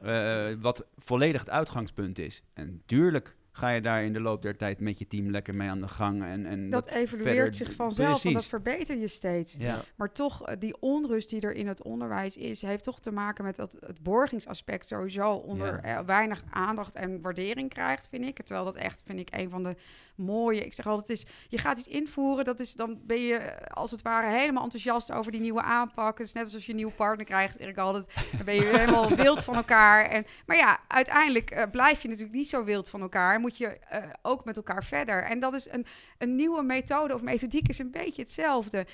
[0.00, 2.42] eh, wat volledig het uitgangspunt is.
[2.54, 5.68] En tuurlijk ga je daar in de loop der tijd met je team lekker mee
[5.68, 6.22] aan de gang.
[6.22, 9.56] En, en Dat evalueert verder- zich vanzelf, want dat verbeter je steeds.
[9.58, 9.84] Ja.
[9.96, 13.44] Maar toch, eh, die onrust die er in het onderwijs is, heeft toch te maken
[13.44, 15.98] met dat het borgingsaspect sowieso onder Ja.
[15.98, 18.36] eh, weinig aandacht en waardering krijgt, vind ik.
[18.42, 19.76] Terwijl dat echt, vind ik, een van de
[20.16, 20.64] mooie.
[20.64, 23.90] Ik zeg altijd, is, je gaat iets invoeren, dat is, dan ben je eh, als
[23.90, 26.18] het ware helemaal enthousiast over die nieuwe aanpak.
[26.18, 28.14] Het is net alsof je een nieuwe partner krijgt, zeg ik altijd.
[28.36, 30.04] Dan ben je helemaal wild van elkaar.
[30.06, 33.40] En, maar ja, uiteindelijk blijf je natuurlijk niet zo wild van elkaar.
[33.42, 35.22] Moet je eh, ook met elkaar verder.
[35.22, 35.86] En dat is een,
[36.18, 38.86] een nieuwe methode of methodiek is een beetje hetzelfde.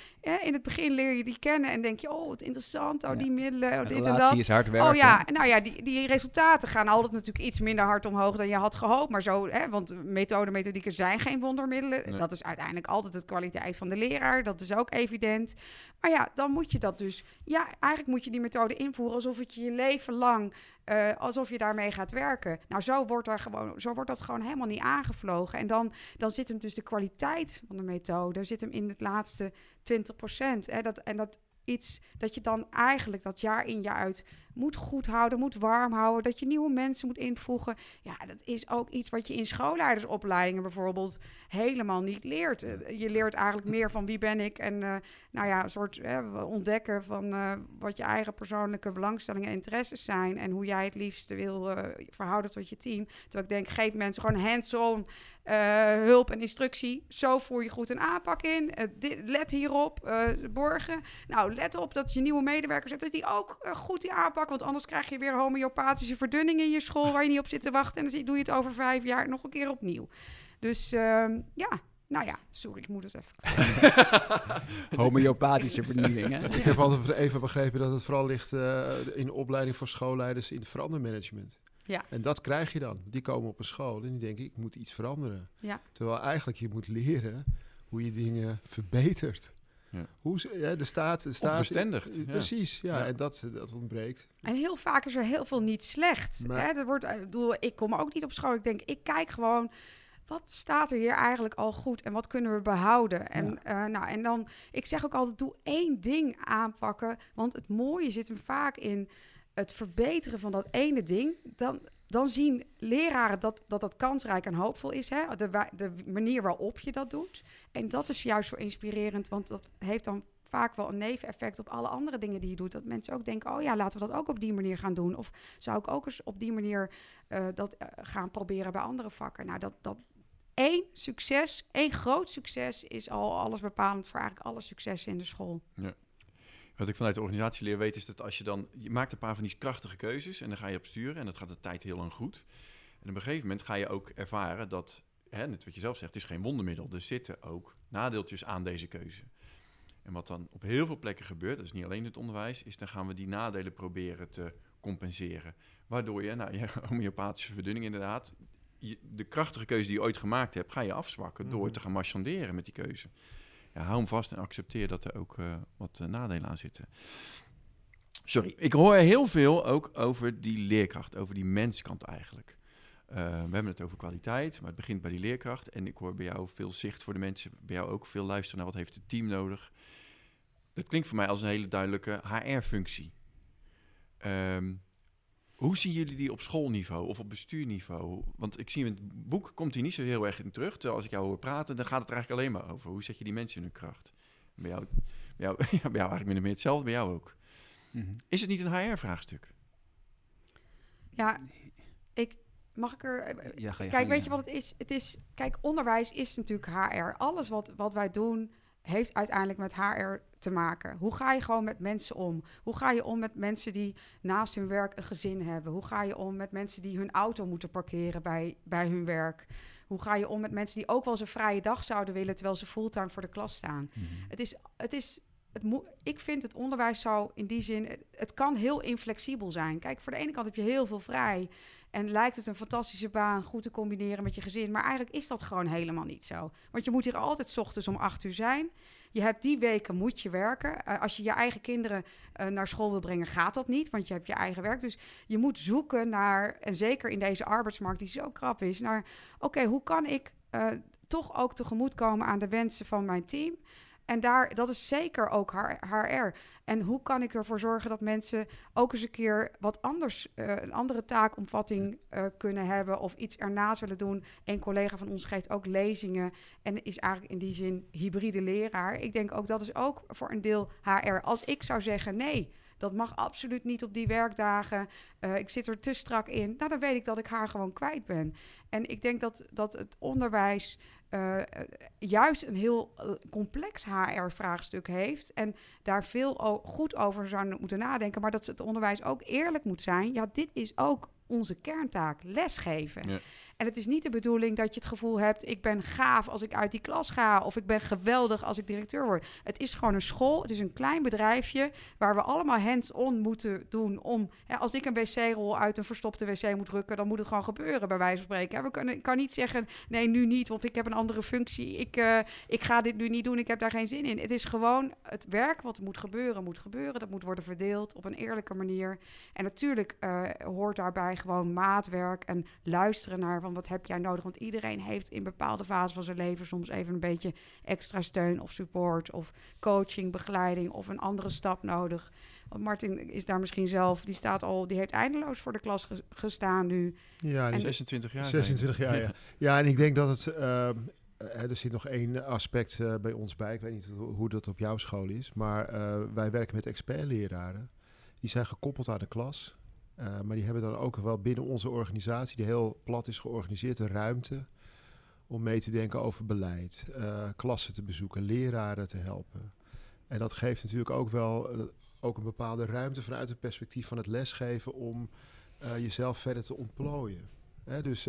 [0.42, 3.30] in het begin leer je die kennen en denk je, oh, wat interessant, oh, die
[3.30, 4.36] middelen, oh, dit en dat.
[4.36, 4.90] is hard werken.
[4.90, 8.48] Oh ja, nou ja, die, die resultaten gaan altijd natuurlijk iets minder hard omhoog dan
[8.48, 9.10] je had gehoopt.
[9.10, 12.18] Maar zo, hè, want methode, methodieken zijn geen wondermiddelen.
[12.18, 14.42] Dat is uiteindelijk altijd de kwaliteit van de leraar.
[14.42, 15.54] Dat is ook evident.
[16.00, 19.38] Maar ja, dan moet je dat dus, ja, eigenlijk moet je die methode invoeren alsof
[19.38, 20.52] het je je leven lang
[20.90, 22.60] uh, alsof je daarmee gaat werken.
[22.68, 25.58] Nou, zo wordt, er gewoon, zo wordt dat gewoon helemaal niet aangevlogen.
[25.58, 29.00] En dan, dan zit hem dus de kwaliteit van de methode, zit hem in het
[29.00, 30.82] laatste 20 procent.
[30.82, 35.06] Dat, en dat iets dat je dan eigenlijk dat jaar in jaar uit moet goed
[35.06, 37.76] houden, moet warm houden, dat je nieuwe mensen moet invoegen.
[38.02, 42.62] Ja, dat is ook iets wat je in schoolleidersopleidingen bijvoorbeeld helemaal niet leert.
[42.62, 44.96] Eh, je leert eigenlijk meer van wie ben ik en uh,
[45.30, 46.00] nou ja, een soort
[46.44, 50.94] ontdekken van uh, wat je eigen persoonlijke belangstellingen en interesses zijn en hoe jij het
[50.94, 51.70] liefst wil
[52.10, 53.06] verhouden tot je team.
[53.06, 55.06] Terwijl ik denk, geef mensen gewoon hands-on
[56.04, 57.04] hulp en instructie.
[57.08, 58.74] Zo voer je goed een aanpak in.
[58.98, 61.00] Dit, let hierop, borgen.
[61.26, 64.62] Nou, let op dat je nieuwe medewerkers hebt, dat die ook goed die aanpak want
[64.62, 67.70] anders krijg je weer homeopathische verdunning in je school waar je niet op zit te
[67.70, 68.04] wachten.
[68.04, 70.08] En dan doe je het over vijf jaar nog een keer opnieuw.
[70.58, 73.36] Dus uh, ja, nou ja, sorry, ik moet het even.
[75.02, 76.54] Homeopathische vernieuwing, hè?
[76.56, 80.50] Ik heb altijd even begrepen dat het vooral ligt uh, in de opleiding voor schoolleiders
[80.50, 81.58] in verandermanagement.
[81.84, 82.04] Ja.
[82.08, 83.00] En dat krijg je dan.
[83.04, 85.48] Die komen op een school en die denken, ik moet iets veranderen.
[85.60, 85.80] Ja.
[85.92, 87.44] Terwijl eigenlijk je moet leren
[87.88, 89.52] hoe je dingen verbetert.
[89.90, 90.06] Ja.
[90.20, 92.14] Hoe, ja, de staat, de staat bestendigt.
[92.14, 92.24] Ja.
[92.24, 94.28] Precies, ja, en dat, dat ontbreekt.
[94.42, 96.44] En heel vaak is er heel veel niet slecht.
[96.48, 96.68] hè?
[96.72, 98.54] Er wordt, ik, bedoel, ik kom ook niet op school.
[98.54, 99.70] Ik denk, ik kijk gewoon,
[100.26, 103.28] wat staat er hier eigenlijk al goed en wat kunnen we behouden?
[103.28, 107.18] En, uh, nou, en dan, ik zeg ook altijd, doe één ding aanpakken.
[107.34, 109.08] Want het mooie zit hem vaak in
[109.54, 111.34] het verbeteren van dat ene ding.
[111.42, 115.10] Dan, dan zien leraren dat, dat dat kansrijk en hoopvol is.
[115.10, 115.36] Hè?
[115.36, 117.42] De, manier waarop je dat doet.
[117.72, 121.68] En dat is juist zo inspirerend, want dat heeft dan vaak wel een neveneffect op
[121.68, 122.72] alle andere dingen die je doet.
[122.72, 125.16] Dat mensen ook denken, oh ja, laten we dat ook op die manier gaan doen.
[125.16, 126.90] Of zou ik ook eens op die manier
[127.28, 129.46] uh, dat uh, gaan proberen bij andere vakken.
[129.46, 129.96] Nou, dat, dat
[130.54, 135.24] één succes, één groot succes is al alles bepalend voor eigenlijk alle successen in de
[135.24, 135.60] school.
[135.74, 135.94] Ja.
[136.78, 138.68] Wat ik vanuit de organisatieleer weet is dat als je dan...
[138.78, 141.16] Je maakt een paar van die krachtige keuzes en dan ga je op sturen...
[141.16, 142.44] en dat gaat de tijd heel lang goed.
[143.02, 145.02] En op een gegeven moment ga je ook ervaren dat...
[145.30, 146.88] Hè, net wat je zelf zegt, het is geen wondermiddel.
[146.92, 149.22] Er zitten ook nadeeltjes aan deze keuze.
[150.02, 152.62] En wat dan op heel veel plekken gebeurt, dat is niet alleen het onderwijs...
[152.62, 155.54] is dan gaan we die nadelen proberen te compenseren.
[155.86, 158.34] Waardoor je, nou, je homeopathische verdunning inderdaad...
[158.78, 161.48] Je, de krachtige keuze die je ooit gemaakt hebt, ga je afzwakken...
[161.48, 161.72] door mhm.
[161.72, 163.08] te gaan marchanderen met die keuze
[163.78, 166.88] ja, hou hem vast en accepteer dat er ook uh, wat uh, nadelen aan zitten.
[168.24, 172.56] Sorry, ik hoor heel veel ook over die leerkracht, over die menskant eigenlijk.
[173.10, 173.22] Uh, we
[173.54, 175.68] hebben het over kwaliteit, maar het begint bij die leerkracht.
[175.68, 178.56] En ik hoor bij jou veel zicht voor de mensen, bij jou ook veel luisteren
[178.56, 179.72] naar wat heeft het team nodig.
[180.74, 183.12] Dat klinkt voor mij als een hele duidelijke HR-functie.
[184.26, 184.82] Um,
[185.58, 188.24] hoe zien jullie die op schoolniveau of op bestuurniveau?
[188.36, 190.72] Want ik zie in het boek komt hij niet zo heel erg in terug.
[190.72, 192.90] Terwijl als ik jou hoor praten, dan gaat het er eigenlijk alleen maar over.
[192.90, 194.12] Hoe zet je die mensen in hun kracht?
[194.54, 194.86] Bij jou,
[195.36, 197.36] bij jou, ja, bij jou eigenlijk min of meer hetzelfde, bij jou ook.
[197.90, 198.16] Mm -hmm.
[198.28, 199.52] Is het niet een HR-vraagstuk?
[201.10, 201.40] Ja,
[202.12, 202.36] ik
[202.72, 203.20] mag ik er.
[203.20, 204.74] Eh, ja, kijk, weet je wat het is?
[204.78, 205.18] Het is.
[205.34, 207.14] Kijk, onderwijs is natuurlijk HR.
[207.16, 208.52] Alles wat, wat wij doen
[208.88, 210.96] heeft uiteindelijk met HR te maken.
[210.98, 212.42] Hoe ga je gewoon met mensen om?
[212.62, 215.72] Hoe ga je om met mensen die naast hun werk een gezin hebben?
[215.72, 219.46] Hoe ga je om met mensen die hun auto moeten parkeren bij, bij hun werk?
[219.86, 222.34] Hoe ga je om met mensen die ook wel eens een vrije dag zouden willen
[222.34, 223.90] terwijl ze fulltime voor de klas staan?
[223.94, 224.06] Mhm.
[224.28, 225.20] Het is, het is
[225.52, 225.62] het
[226.02, 229.78] ik vind het onderwijs zou in die zin, het, het, kan heel inflexibel zijn.
[229.78, 231.48] Kijk, voor de ene kant heb je heel veel vrij
[231.90, 234.70] en lijkt het een fantastische baan, goed te combineren met je gezin.
[234.70, 236.50] Maar eigenlijk is dat gewoon helemaal niet zo.
[236.70, 238.70] Want je moet hier altijd ochtends om acht uur zijn.
[239.10, 240.82] Je hebt die weken moet je werken.
[240.88, 242.04] Uh, als je je eigen kinderen
[242.40, 244.80] uh, naar school wil brengen, gaat dat niet, want je hebt je eigen werk.
[244.80, 249.04] Dus je moet zoeken naar, en zeker in deze arbeidsmarkt die zo krap is, naar
[249.38, 250.66] oké, hoe kan ik uh,
[251.06, 253.54] toch ook tegemoetkomen aan de wensen van mijn team?
[254.08, 255.52] En daar, dat is zeker ook
[255.90, 256.36] HR.
[256.64, 260.56] En hoe kan ik ervoor zorgen dat mensen ook eens een keer wat anders, uh,
[260.56, 264.24] een andere taakomvatting uh, kunnen hebben of iets ernaast willen doen?
[264.44, 268.94] Een collega van ons geeft ook lezingen en is eigenlijk in die zin hybride leraar.
[268.94, 271.20] Ik denk ook dat is ook voor een deel HR.
[271.22, 272.52] Als ik zou zeggen nee.
[272.78, 274.88] Dat mag absoluut niet op die werkdagen.
[275.20, 276.54] Uh, ik zit er te strak in.
[276.58, 278.34] Nou, dan weet ik dat ik haar gewoon kwijt ben.
[278.68, 280.78] En ik denk dat, dat het onderwijs
[281.10, 281.42] uh,
[281.98, 285.32] juist een heel eh, complex HR-vraagstuk heeft.
[285.32, 288.20] En daar veel goed over zou moeten nadenken.
[288.20, 290.12] Maar dat het onderwijs ook eerlijk moet zijn.
[290.12, 293.08] Ja, dit is ook onze kerntaak, lesgeven.
[293.08, 293.18] Ja.
[293.58, 296.42] En het is niet de bedoeling dat je het gevoel hebt, ik ben gaaf als
[296.42, 299.26] ik uit die klas ga, of ik ben geweldig als ik directeur word.
[299.44, 303.66] Het is gewoon een school, het is een klein bedrijfje waar we allemaal hands-on moeten
[303.68, 307.18] doen om, hè, als ik een wc-rol uit een verstopte wc moet drukken, dan moet
[307.18, 308.62] het gewoon gebeuren, bij wijze van spreken.
[308.62, 311.76] We kunnen, ik kan niet zeggen, nee, nu niet, want ik heb een andere functie.
[311.76, 314.18] Ik, uh, ik ga dit nu niet doen, ik heb daar geen zin in.
[314.18, 317.00] Het is gewoon het werk wat moet gebeuren, moet gebeuren.
[317.00, 318.98] Dat moet worden verdeeld op een eerlijke manier.
[319.32, 324.22] En natuurlijk uh, hoort daarbij gewoon maatwerk en luisteren naar van wat heb jij nodig.
[324.22, 327.34] Want iedereen heeft in bepaalde fases van zijn leven soms even een beetje
[327.64, 332.12] extra steun of support of coaching, begeleiding of een andere stap nodig.
[332.48, 335.88] Want Martin is daar misschien zelf, die staat al, die heeft eindeloos voor de klas
[336.08, 336.94] gestaan nu.
[337.18, 338.24] Ja, en 26 jaar.
[338.24, 339.10] 26 jaar, ja.
[339.38, 340.68] Ja, en ik denk dat het, uh,
[341.18, 343.54] er zit nog één aspect uh, bij ons bij.
[343.54, 346.66] Ik weet niet hoe, hoe dat op jouw school is, maar uh, wij werken met
[346.66, 347.70] expertleraren.
[348.20, 349.56] Die zijn gekoppeld aan de klas.
[350.00, 353.78] Uh, maar die hebben dan ook wel binnen onze organisatie, die heel plat is georganiseerd,
[353.78, 354.44] een ruimte
[355.26, 356.84] om mee te denken over beleid,
[357.36, 359.52] klassen te bezoeken, leraren te helpen.
[360.06, 361.50] En dat geeft natuurlijk ook wel
[362.00, 365.10] ook een bepaalde ruimte vanuit het perspectief van het lesgeven om
[365.58, 367.28] jezelf verder te ontplooien.
[367.64, 368.04] Hè, dus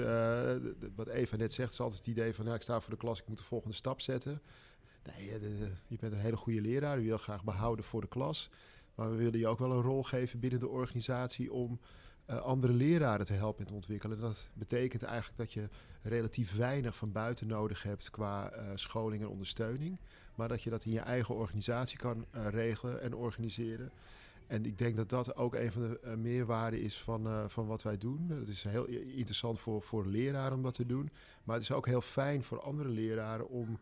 [0.96, 3.28] wat Eva net zegt, is altijd het idee van ik sta voor de klas, ik
[3.28, 4.42] moet de volgende stap zetten.
[5.04, 8.50] Nee, de, je bent een hele goede leraar, je wil graag behouden voor de klas.
[9.00, 11.80] Maar we willen je ook wel een rol geven binnen de organisatie om
[12.30, 14.18] uh, andere leraren te helpen te ontwikkelen.
[14.18, 15.70] En dat betekent eigenlijk dat je
[16.02, 20.00] relatief weinig van buiten nodig hebt qua uh, scholing en ondersteuning.
[20.36, 23.92] Maar dat je dat in je eigen organisatie kan uh, regelen en organiseren.
[24.48, 27.98] En ik denk dat dat ook een van de meerwaarden is van, van wat wij
[27.98, 28.30] doen.
[28.30, 31.10] Het is heel interessant voor, voor leraren om dat te doen.
[31.44, 33.80] Maar het is ook heel fijn voor andere leraren om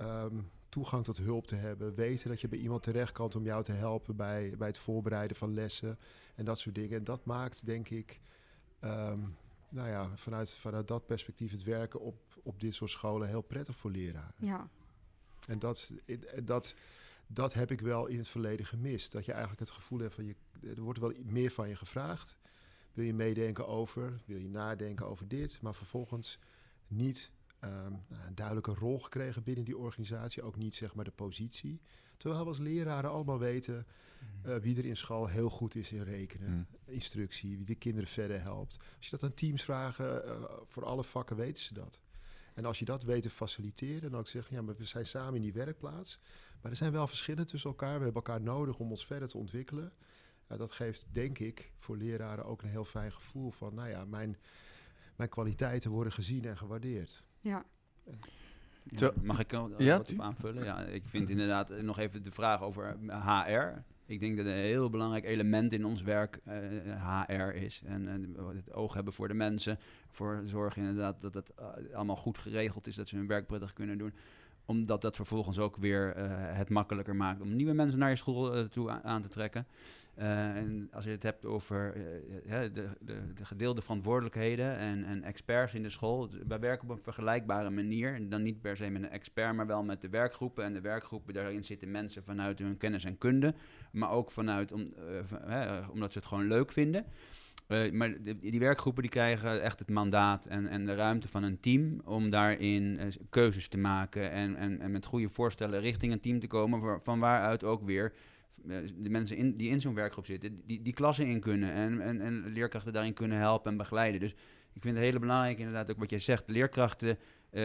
[0.00, 1.94] um, toegang tot hulp te hebben.
[1.94, 5.36] Weten dat je bij iemand terecht kan om jou te helpen bij, bij het voorbereiden
[5.36, 5.98] van lessen
[6.34, 6.98] en dat soort dingen.
[6.98, 8.20] En dat maakt, denk ik,
[8.80, 9.36] um,
[9.68, 13.76] nou ja, vanuit, vanuit dat perspectief het werken op, op dit soort scholen heel prettig
[13.76, 14.34] voor leraren.
[14.36, 14.68] Ja.
[15.46, 15.90] En dat,
[16.44, 16.74] dat,
[17.26, 19.12] dat heb ik wel in het verleden gemist.
[19.12, 22.36] Dat je eigenlijk het gevoel hebt van je, er wordt wel meer van je gevraagd.
[22.92, 26.38] Wil je meedenken over, wil je nadenken over dit, maar vervolgens
[26.86, 27.30] niet
[27.64, 31.80] um, een duidelijke rol gekregen binnen die organisatie, ook niet zeg maar de positie.
[32.16, 33.86] Terwijl we als leraren allemaal weten
[34.46, 36.66] uh, wie er in school heel goed is in rekenen, mm.
[36.84, 38.78] instructie, wie de kinderen verder helpt.
[38.96, 40.16] Als je dat aan teams vraagt, uh,
[40.66, 42.00] voor alle vakken weten ze dat.
[42.54, 45.34] En als je dat weet te faciliteren, dan ook zeggen, ja, maar we zijn samen
[45.34, 46.18] in die werkplaats.
[46.60, 47.98] Maar er zijn wel verschillen tussen elkaar.
[47.98, 49.92] We hebben elkaar nodig om ons verder te ontwikkelen.
[50.48, 54.04] Uh, dat geeft, denk ik, voor leraren ook een heel fijn gevoel van, nou ja,
[54.04, 54.36] mijn,
[55.16, 57.24] mijn kwaliteiten worden gezien en gewaardeerd.
[57.40, 57.64] Ja.
[58.90, 59.96] Ja, mag ik er ja?
[59.96, 60.64] wat op aanvullen?
[60.64, 63.82] Ja, ik vind inderdaad nog even de vraag over HR.
[64.06, 67.82] Ik denk dat een heel belangrijk element in ons werk uh, HR is.
[67.84, 69.78] En, en, het oog hebben voor de mensen.
[70.10, 72.94] Voor zorgen inderdaad dat het uh, allemaal goed geregeld is.
[72.94, 74.12] Dat ze hun werk prettig kunnen doen.
[74.64, 78.68] Omdat dat vervolgens ook weer uh, het makkelijker maakt om nieuwe mensen naar je school
[78.68, 79.66] toe aan, aan te trekken.
[80.18, 82.02] Uh, en als je het hebt over uh,
[82.60, 86.28] de, de, de, gedeelde verantwoordelijkheden en, en, experts in de school.
[86.48, 88.14] Wij werken op een vergelijkbare manier.
[88.14, 90.64] En dan niet per se met een expert, maar wel met de werkgroepen.
[90.64, 93.54] En de werkgroepen, daarin zitten mensen vanuit hun kennis en kunde.
[93.92, 94.94] Maar ook vanuit om,
[95.92, 97.04] omdat ze het gewoon leuk vinden.
[97.92, 102.00] maar die, werkgroepen die krijgen echt het mandaat en, en de ruimte van een team
[102.04, 104.30] om daarin keuzes te maken.
[104.30, 108.12] En, en, en met goede voorstellen richting een team te komen, van waaruit ook weer
[108.12, 108.18] eh,
[108.96, 112.20] de mensen in, die in zo'n werkgroep zitten, die, die klassen in kunnen en, en,
[112.20, 114.20] en leerkrachten daarin kunnen helpen en begeleiden.
[114.20, 114.34] Dus
[114.72, 117.62] ik vind het heel belangrijk inderdaad ook wat jij zegt, leerkrachten, uh,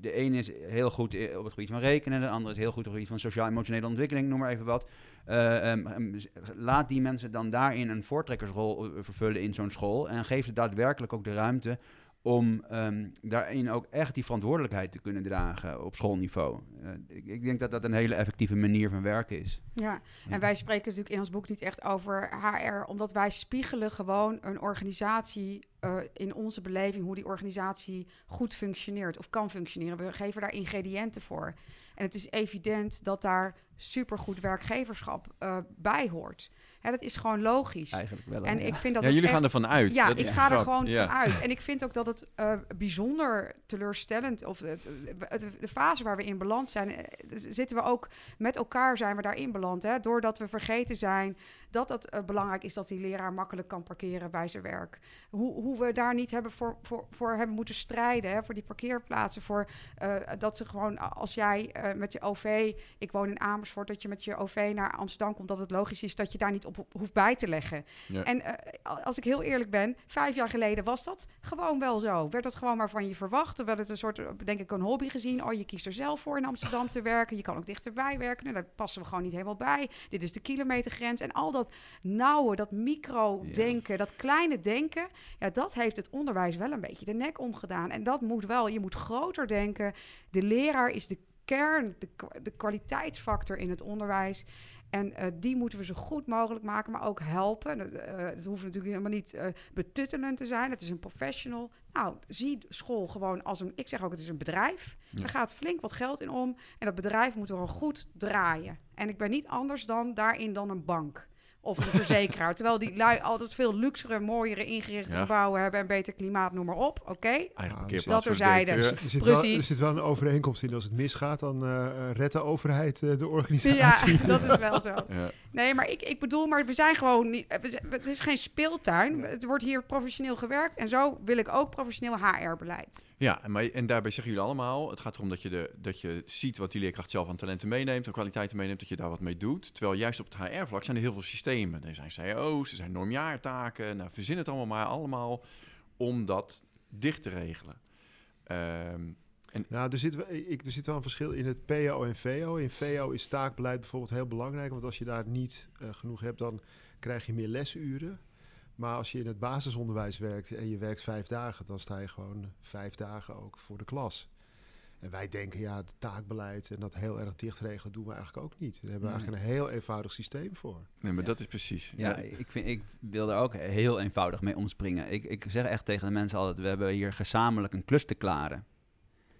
[0.00, 2.78] de een is heel goed op het gebied van rekenen, de andere is heel goed
[2.78, 4.88] op het gebied van sociaal-emotionele ontwikkeling, noem maar even wat.
[5.28, 6.16] Uh, um,
[6.54, 11.12] laat die mensen dan daarin een voortrekkersrol vervullen in zo'n school en geef ze daadwerkelijk
[11.12, 11.78] ook de ruimte
[12.22, 16.60] om um, daarin ook echt die verantwoordelijkheid te kunnen dragen op schoolniveau.
[16.82, 19.60] Uh, ik, ik, denk dat dat een hele effectieve manier van werken is.
[19.72, 23.90] Ja, en wij spreken natuurlijk in ons boek niet echt over HR, omdat wij spiegelen
[23.90, 29.98] gewoon een organisatie uh, in onze beleving, hoe die organisatie goed functioneert of kan functioneren.
[29.98, 31.54] We geven daar ingrediënten voor.
[31.94, 36.50] En het is evident dat daar supergoed werkgeverschap uh, bij hoort.
[36.88, 37.92] Hè, dat is gewoon logisch.
[37.92, 38.44] Eigenlijk wel.
[38.44, 38.64] En ja.
[38.64, 39.94] ik vind dat ja, jullie echt, gaan ervan uit.
[39.94, 41.06] Ja, dat ik ga er gewoon ja.
[41.06, 41.40] van uit.
[41.40, 44.76] En ik vind ook dat het uh, bijzonder teleurstellend, of de,
[45.18, 46.96] de, de, fase waar we in beland zijn, uh,
[47.30, 49.82] zitten we ook met elkaar zijn we daarin beland.
[49.82, 50.00] Hè?
[50.00, 51.36] Doordat we vergeten zijn
[51.70, 54.98] dat het uh, belangrijk is dat die leraar makkelijk kan parkeren bij zijn werk.
[55.30, 58.42] Hoe, hoe we daar niet hebben voor, voor, voor hebben moeten strijden, hè?
[58.42, 59.68] voor die parkeerplaatsen, voor
[60.38, 64.08] dat ze gewoon als jij eh, met je OV, ik woon in Amersfoort, dat je
[64.08, 66.78] met je OV naar Amsterdam komt, dat het logisch is dat je daar niet op,
[66.78, 67.84] op hoeft bij te leggen.
[68.06, 68.24] Ja.
[68.24, 72.28] En eh, als ik heel eerlijk ben, vijf jaar geleden was dat gewoon wel zo.
[72.28, 73.56] Werd dat gewoon maar van je verwacht.
[73.56, 75.44] Terwijl het een soort, eh, denk ik, een hobby gezien.
[75.44, 77.36] Oh, je kiest er zelf voor in Amsterdam te werken.
[77.36, 78.44] Je kan ook dichterbij werken.
[78.44, 79.90] Nou, daar passen we gewoon niet helemaal bij.
[80.08, 81.20] Dit is de kilometergrens.
[81.20, 81.57] En al dat
[82.02, 85.08] nauwe, dat micro-denken, dat kleine denken...
[85.38, 87.90] ja, dat heeft het onderwijs wel een beetje de nek omgedaan.
[87.90, 88.68] En dat moet wel.
[88.68, 89.92] Je moet groter denken.
[90.30, 92.08] De leraar is de kern, de,
[92.42, 94.44] de kwaliteitsfactor in het onderwijs.
[94.90, 97.78] En eh, die moeten we zo goed mogelijk maken, maar ook helpen.
[97.78, 100.70] Dat, eh, het hoeft natuurlijk helemaal niet eh, betuttelend te zijn.
[100.70, 101.70] Het is een professional.
[101.92, 103.72] Nou, zie school gewoon als een...
[103.74, 104.96] Ik zeg ook, het is een bedrijf.
[105.10, 105.22] Ja.
[105.22, 106.56] Er gaat flink wat geld in om.
[106.78, 108.78] En dat bedrijf moet gewoon goed draaien.
[108.94, 111.27] En ik ben niet anders dan daarin dan een bank.
[111.60, 112.54] Of een verzekeraar.
[112.54, 115.20] Terwijl die lui altijd veel luxere, mooiere ingerichte Ja.
[115.20, 115.80] gebouwen hebben...
[115.80, 117.00] en beter klimaat, noem maar op.
[117.06, 117.28] Oké?
[117.28, 117.46] Ja,
[118.04, 118.70] dat de terzijde.
[118.74, 119.02] directeur.
[119.04, 120.74] Er zit, wel, er zit wel een overeenkomst in.
[120.74, 124.12] Als het misgaat, dan eh, eh, redt de overheid eh, de organisatie.
[124.12, 124.94] Ja, dat is wel zo.
[125.08, 125.30] Ja.
[125.52, 127.46] Nee, maar ik, ik bedoel, maar we zijn gewoon niet.
[127.62, 129.22] zijn- Het is geen speeltuin.
[129.22, 130.76] Het wordt hier professioneel gewerkt.
[130.76, 133.02] En zo wil ik ook professioneel HR-beleid.
[133.18, 136.22] Ja, en, en daarbij zeggen jullie allemaal, het gaat erom dat je, de, dat je
[136.26, 139.20] ziet wat die leerkracht zelf aan talenten meeneemt, aan kwaliteiten meeneemt, dat je daar wat
[139.20, 139.74] mee doet.
[139.74, 141.84] Terwijl juist op het HR-vlak zijn er heel veel systemen.
[141.84, 145.44] Er zijn CIO's, er zijn normjaartaken, nou, verzin het allemaal maar allemaal
[145.96, 147.80] om dat dicht te regelen.
[148.44, 149.02] Ehm,
[149.68, 152.56] Nou, er zit, ik, er zit wel een verschil in het PO en VO.
[152.56, 156.38] In VO is taakbeleid bijvoorbeeld heel belangrijk, want als je daar niet eh, genoeg hebt,
[156.38, 156.60] dan
[156.98, 158.20] krijg je meer lesuren.
[158.78, 162.08] Maar als je in het basisonderwijs werkt en je werkt vijf dagen, dan sta je
[162.08, 164.28] gewoon vijf dagen ook voor de klas.
[164.98, 168.44] En wij denken, ja, het taakbeleid en dat heel erg dicht regelen doen we eigenlijk
[168.44, 168.78] ook niet.
[168.82, 170.80] Daar hebben we eigenlijk een heel eenvoudig systeem voor.
[171.00, 171.28] nee, maar Ja.
[171.28, 171.94] dat is precies.
[171.96, 175.12] Ja, ik, vind, ik wil er ook heel eenvoudig mee omspringen.
[175.12, 178.14] Ik, ik zeg echt tegen de mensen altijd, we hebben hier gezamenlijk een klus te
[178.14, 178.64] klaren.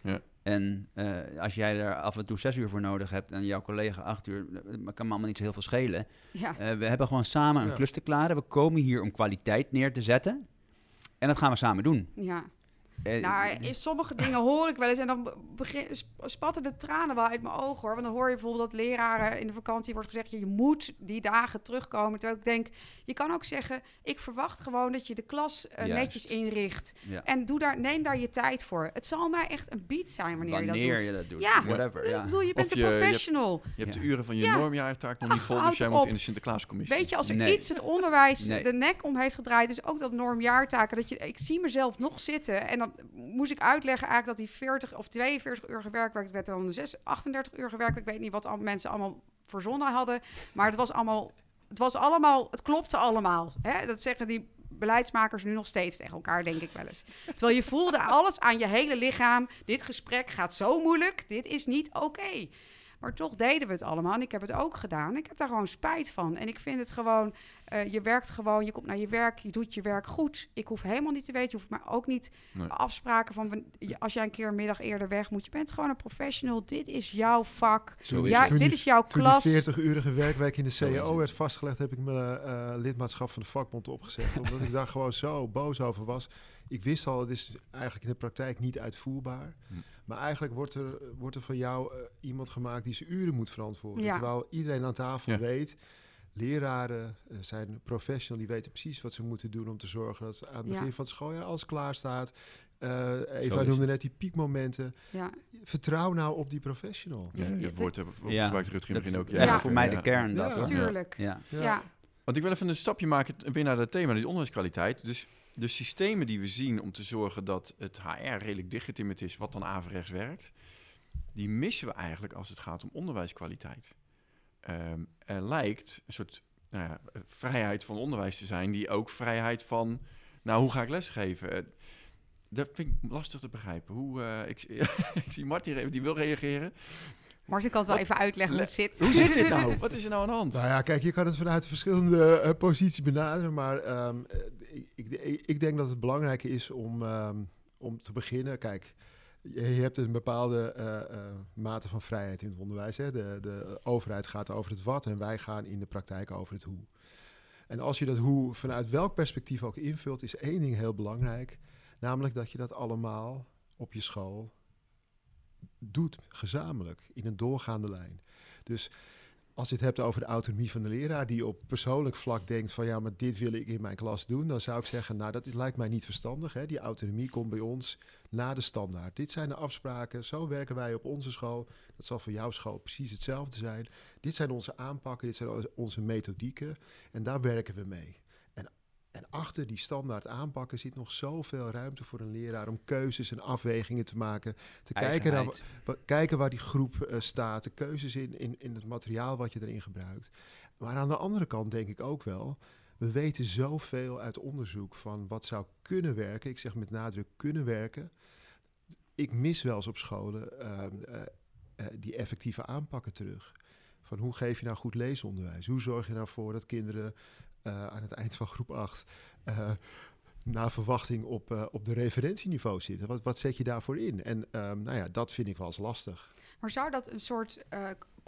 [0.03, 0.21] Ja.
[0.49, 3.63] En eh, als jij er af en toe zes uur voor nodig hebt en jouw
[3.63, 4.47] collega acht uur,
[4.79, 6.07] dat kan me allemaal niet zo heel veel schelen.
[6.33, 6.59] Ja.
[6.59, 7.75] Eh, we hebben gewoon samen een Ja.
[7.75, 8.37] klus te klaren.
[8.37, 10.47] We komen hier om kwaliteit neer te zetten.
[11.19, 12.09] En dat gaan we samen doen.
[12.15, 12.45] ja.
[13.03, 15.87] Eh, Nou, in sommige dingen hoor ik wel eens en dan begin,
[16.25, 17.91] spatten de tranen wel uit mijn ogen hoor.
[17.95, 21.21] Want dan hoor je bijvoorbeeld dat leraren in de vakantie wordt gezegd: je moet die
[21.21, 22.19] dagen terugkomen.
[22.19, 22.67] Terwijl ik denk,
[23.05, 26.93] je kan ook zeggen: ik verwacht gewoon dat je de klas eh, netjes inricht.
[27.09, 27.25] ja.
[27.25, 28.91] En doe daar, neem daar je tijd voor.
[28.93, 31.05] Het zal mij echt een beat zijn wanneer, je dat doet.
[31.05, 31.43] je dat doet.
[31.43, 31.65] Ja.
[31.65, 32.25] Whatever, Ik ja.
[32.25, 33.63] bedoel, je bent Of een je- je hebt- professional.
[33.77, 34.57] Je hebt de uren van je Ja.
[34.57, 36.97] normjaartaak nog niet vol, dus jij moet in de Sinterklaascommissie.
[36.97, 37.55] Weet je, als er Nee.
[37.55, 38.63] iets het onderwijs Nee.
[38.63, 42.21] de nek om heeft gedraaid, dus ook dat normjaartaken, dat je, ik zie mezelf nog
[42.21, 46.47] zitten en dan moest ik uitleggen eigenlijk dat die 40 of 42 uur gewerkt werd
[46.47, 47.97] dan 6, 38 uur gewerkt.
[47.97, 50.21] Ik weet niet wat mensen allemaal verzonnen hadden,
[50.53, 51.33] maar het was allemaal,
[51.69, 53.53] het was allemaal, het klopte allemaal.
[53.63, 53.87] Hè?
[53.87, 57.05] Dat zeggen die beleidsmakers nu nog steeds tegen elkaar, denk ik wel eens.
[57.25, 59.49] Terwijl je voelde alles aan je hele lichaam.
[59.65, 61.29] Dit gesprek gaat zo moeilijk.
[61.29, 62.49] Dit is niet oké.
[62.99, 64.15] Maar toch deden we het allemaal.
[64.15, 65.17] En ik heb het ook gedaan.
[65.17, 66.37] Ik heb daar gewoon spijt van.
[66.37, 67.35] En ik vind het gewoon...
[67.65, 70.49] eh, je werkt gewoon, je komt naar je werk, je doet je werk goed.
[70.53, 71.51] Ik hoef helemaal niet te weten.
[71.51, 72.69] Je hoeft maar ook niet Nee.
[72.69, 73.65] afspraken van...
[73.99, 75.45] als jij een keer een middag eerder weg moet.
[75.45, 76.63] Je bent gewoon een professional.
[76.67, 77.95] Dit is jouw vak.
[78.01, 78.49] Zo is Ja, het.
[78.49, 79.43] Toen dit die- is jouw Toen klas.
[79.43, 83.49] die 40-urige werkweek in de CAO werd vastgelegd, heb ik mijn eh, lidmaatschap van de
[83.49, 84.37] vakbond opgezegd.
[84.41, 86.29] omdat ik daar gewoon zo boos over was.
[86.69, 89.55] Ik wist al, het is eigenlijk in de praktijk niet uitvoerbaar.
[89.69, 89.75] Hm.
[90.09, 93.51] Maar eigenlijk wordt er, wordt er van jou eh, iemand gemaakt die zijn uren moet
[93.51, 94.05] verantwoorden.
[94.05, 94.13] Ja.
[94.13, 95.39] Terwijl iedereen aan tafel Ja.
[95.39, 95.77] weet,
[96.33, 100.47] leraren eh, zijn professional, die weten precies wat ze moeten doen om te zorgen dat
[100.49, 100.73] aan het Ja.
[100.79, 102.33] begin van het schooljaar alles klaar staat.
[102.79, 104.95] Eh is Eva noemde net die piekmomenten.
[105.11, 105.31] Ja.
[105.65, 107.31] Vertrouw nou op die professional.
[107.35, 109.47] Ja, je Het- woord hebben Ja, gebruikt Rutger in het dat begin ook.
[109.49, 109.61] Ja.
[109.61, 110.01] voor mij de Ja.
[110.01, 110.35] kern.
[110.35, 110.65] Dat, Ja.
[110.65, 111.15] Tuurlijk.
[111.17, 111.41] Ja.
[112.29, 115.05] Want ik wil even een stapje maken weer naar dat thema, die onderwijskwaliteit.
[115.05, 119.37] Dus de systemen die we zien om te zorgen dat het HR redelijk dichtgetimmerd is,
[119.37, 120.53] wat dan averechts werkt,
[121.35, 123.95] die missen we eigenlijk als het gaat om onderwijskwaliteit.
[124.61, 129.63] Ehm, er lijkt een soort nou ja, vrijheid van onderwijs te zijn, die ook vrijheid
[129.63, 130.01] van,
[130.43, 131.53] nou, hoe ga ik lesgeven?
[131.53, 131.63] Eh,
[132.49, 133.95] dat vind ik lastig te begrijpen.
[133.95, 134.85] Hoe, eh, ik,
[135.29, 136.73] zie Martin, re- die wil reageren.
[137.49, 138.99] Martin kan het wel even uitleggen hoe het zit.
[138.99, 139.77] Hoe zit dit nou?
[139.79, 140.53] Wat is er nou aan de hand?
[140.53, 143.55] Nou ja, kijk, je kan het vanuit verschillende eh, posities benaderen.
[143.55, 144.39] Maar ehm, eh,
[144.95, 147.37] ik, ik, ik denk dat het belangrijke is om, ehm,
[147.79, 148.59] om te beginnen.
[148.59, 148.95] Kijk,
[149.43, 152.97] je, je hebt een bepaalde eh, eh, mate van vrijheid in het onderwijs.
[152.97, 153.11] Hè?
[153.11, 156.63] De, de overheid gaat over het wat en wij gaan in de praktijk over het
[156.63, 156.87] hoe.
[157.67, 161.59] En als je dat hoe vanuit welk perspectief ook invult, is één ding heel belangrijk.
[161.99, 164.53] Namelijk dat je dat allemaal op je school
[165.79, 168.21] doet, gezamenlijk, in een doorgaande lijn.
[168.65, 168.91] Dus
[169.59, 172.73] als je het hebt over de autonomie van de leraar, die op persoonlijk vlak denkt
[172.73, 175.33] van ja, maar dit wil ik in mijn klas doen, dan zou ik zeggen, nou
[175.33, 176.53] dat is, lijkt mij niet verstandig.
[176.53, 176.67] Hè?
[176.67, 177.99] Die autonomie komt bij ons
[178.29, 179.17] na de standaard.
[179.17, 181.69] Dit zijn de afspraken, zo werken wij op onze school.
[181.97, 183.89] Dat zal voor jouw school precies hetzelfde zijn.
[184.21, 186.77] Dit zijn onze aanpakken, dit zijn onze methodieken
[187.11, 188.19] en daar werken we mee.
[189.19, 193.41] En achter die standaard aanpakken zit nog zoveel ruimte voor een leraar om keuzes en
[193.41, 194.57] afwegingen te maken.
[194.83, 195.47] Te kijken, naar,
[196.05, 199.63] kijken waar die groep uh, staat, de keuzes in, in, in het materiaal wat je
[199.63, 200.31] erin gebruikt.
[200.77, 202.59] Maar aan de andere kant denk ik ook wel,
[202.97, 206.51] we weten zoveel uit onderzoek van wat zou kunnen werken.
[206.51, 208.11] Ik zeg met nadruk kunnen werken.
[209.15, 213.57] Ik mis wel eens op scholen uh, uh, die effectieve aanpakken terug.
[214.03, 215.67] Van hoe geef je nou goed leesonderwijs?
[215.67, 217.15] Hoe zorg je nou voor dat kinderen
[217.63, 219.05] uh, aan het eind van groep 8
[219.49, 219.71] uh,
[220.45, 223.07] naar verwachting op, uh, op de referentieniveau zitten.
[223.07, 224.25] Wat, wat zet je daarvoor in?
[224.25, 226.35] En um, nou ja, dat vind ik wel eens lastig.
[226.61, 227.65] Maar zou dat een soort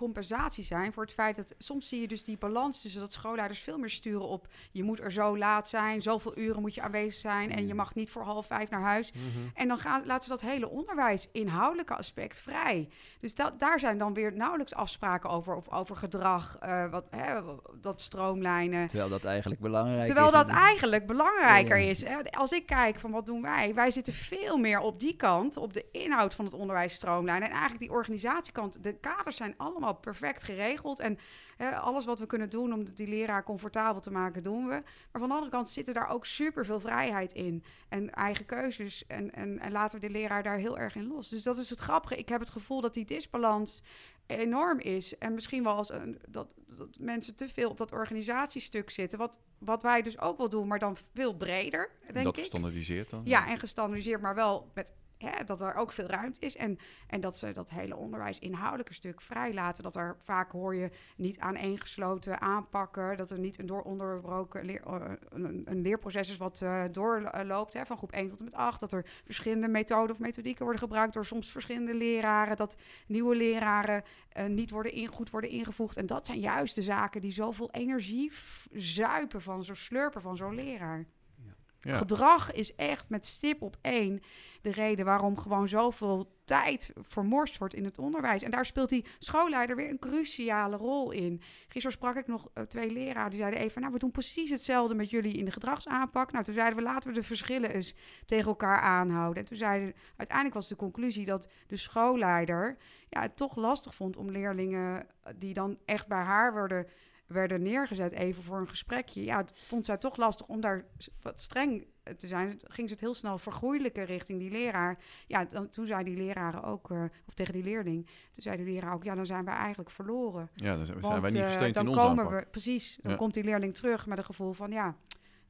[0.01, 3.61] compensatie zijn voor het feit dat soms zie je dus die balans tussen dat schoolleiders
[3.61, 7.21] veel meer sturen op je moet er zo laat zijn, zoveel uren moet je aanwezig
[7.21, 9.13] zijn en je mag niet voor half vijf naar huis.
[9.13, 9.23] Mhm.
[9.55, 12.89] En dan gaan, laten ze dat hele onderwijs, inhoudelijke aspect vrij.
[13.21, 17.41] Dus dat, daar zijn dan weer nauwelijks afspraken over, of over gedrag, uh, wat, hè,
[17.81, 18.87] dat stroomlijnen.
[18.87, 20.33] Terwijl dat eigenlijk belangrijk Terwijl is.
[20.33, 22.05] Terwijl dat eigenlijk belangrijker is.
[22.31, 25.73] Als ik kijk van wat doen wij, wij zitten veel meer op die kant, op
[25.73, 27.49] de inhoud van het onderwijs stroomlijnen.
[27.49, 30.99] En eigenlijk die organisatiekant, de kaders zijn allemaal perfect geregeld.
[30.99, 31.18] En
[31.57, 34.82] hè, alles wat we kunnen doen om die leraar comfortabel te maken, doen we.
[35.12, 37.64] Maar van de andere kant zitten daar ook super veel vrijheid in.
[37.88, 39.07] En eigen keuzes.
[39.07, 41.28] En, en, en laten we de leraar daar heel erg in los.
[41.28, 42.16] Dus dat is het grappige.
[42.16, 43.82] Ik heb het gevoel dat die disbalans
[44.26, 45.18] enorm is.
[45.18, 49.18] En misschien wel als een, dat, dat mensen te veel op dat organisatiestuk zitten.
[49.18, 51.91] Wat, wat wij dus ook wel doen, maar dan veel breder.
[52.12, 53.22] Denk dat gestandardiseerd dan?
[53.24, 54.93] Ja, en gestandardiseerd, maar wel met
[55.47, 59.21] dat er ook veel ruimte is en, en dat ze dat hele onderwijs inhoudelijke stuk
[59.21, 59.83] vrijlaten.
[59.83, 65.12] Dat er vaak hoor je niet aaneengesloten aanpakken, dat er niet een dooronderbroken leer, uh,
[65.31, 68.81] een, leerproces is wat uh, doorloopt hè, van groep 1 tot en met 8.
[68.81, 72.57] Dat er verschillende methoden of methodieken worden gebruikt door soms verschillende leraren.
[72.57, 74.05] Dat nieuwe leraren
[74.37, 75.97] uh, niet worden in, goed worden ingevoegd.
[75.97, 78.33] En dat zijn juist de zaken die zoveel energie
[78.73, 81.07] zuipen van zo'n slurpen van zo'n leraar.
[81.81, 84.20] Gedrag is echt met stip op één
[84.62, 88.43] de reden waarom gewoon zoveel tijd vermorst wordt in het onderwijs.
[88.43, 91.41] En daar speelt die schoolleider weer een cruciale rol in.
[91.68, 93.81] Gisteren sprak ik nog uh, twee leraren die zeiden even...
[93.81, 96.33] nou, we doen precies hetzelfde met jullie in de gedragsaanpak.
[96.33, 99.43] Nou, toen zeiden we, laten we de verschillen eens tegen elkaar aanhouden.
[99.43, 102.76] En toen zeiden, uiteindelijk was de conclusie dat de schoolleider...
[103.09, 105.07] ja, het toch lastig vond om leerlingen
[105.37, 106.87] die dan echt bij haar worden
[107.33, 109.24] werden neergezet even voor een gesprekje.
[109.24, 110.85] Ja, het vond zij toch lastig om daar
[111.22, 112.61] wat streng te zijn.
[112.64, 114.99] Ging ze het heel snel vergroeilijken richting die leraar.
[115.26, 118.66] Ja, dan, toen zei die leraar ook, uh, of tegen die leerling, toen zei die
[118.74, 120.51] leraar ook, ja, dan zijn wij eigenlijk verloren.
[120.55, 123.45] Ja, dan zijn, wij niet gesteund uh, dan in komen we, Precies, dan komt die
[123.45, 124.97] leerling terug met een gevoel van, ja,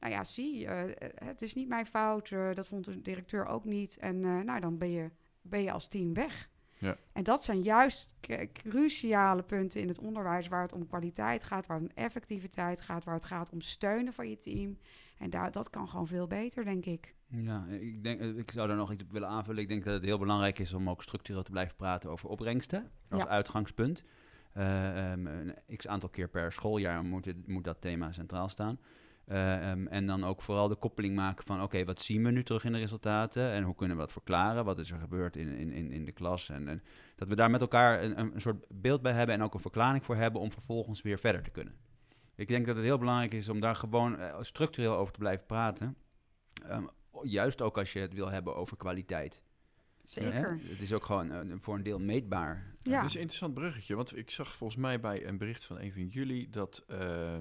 [0.00, 0.82] nou ja, zie, uh,
[1.14, 3.96] het is niet mijn fout, dat vond de directeur ook niet.
[3.96, 5.10] En nou, dan ben je,
[5.40, 6.48] ben je als team weg.
[6.80, 6.96] Ja.
[7.12, 8.14] En dat zijn juist
[8.52, 13.04] cruciale punten in het onderwijs waar het om kwaliteit gaat, waar het om effectiviteit gaat,
[13.04, 14.78] waar het gaat om steunen van je team.
[15.18, 17.14] En daar, dat kan gewoon veel beter, denk ik.
[17.26, 19.62] Ja, ik, denk, eh, ik zou daar nog iets op willen aanvullen.
[19.62, 22.90] Ik denk dat het heel belangrijk is om ook structureel te blijven praten over opbrengsten
[23.08, 24.04] als uitgangspunt.
[24.56, 28.78] Uh, um, een x aantal keer per schooljaar moet, moet dat thema centraal staan.
[29.32, 31.62] Uh, um, en dan ook vooral de koppeling maken van...
[31.62, 33.50] oké, wat zien we nu terug in de resultaten...
[33.50, 34.64] en hoe kunnen we dat verklaren?
[34.64, 36.48] Wat is er gebeurd in, in, in de klas?
[36.48, 36.82] En,
[37.16, 39.34] dat we daar met elkaar een, een soort beeld bij hebben...
[39.34, 41.74] en ook een verklaring voor hebben om vervolgens weer verder te kunnen.
[42.34, 45.46] Ik denk dat het heel belangrijk is om daar gewoon uh, structureel over te blijven
[45.46, 45.96] praten.
[46.70, 46.88] Um,
[47.22, 49.42] juist ook als je het wil hebben over kwaliteit.
[50.10, 50.60] Zeker.
[50.62, 52.76] Het is ook gewoon uh, voor een deel meetbaar.
[52.82, 53.00] Ja.
[53.00, 55.92] Dat is een interessant bruggetje, want ik zag volgens mij bij een bericht van een
[55.92, 57.36] van jullie dat uh,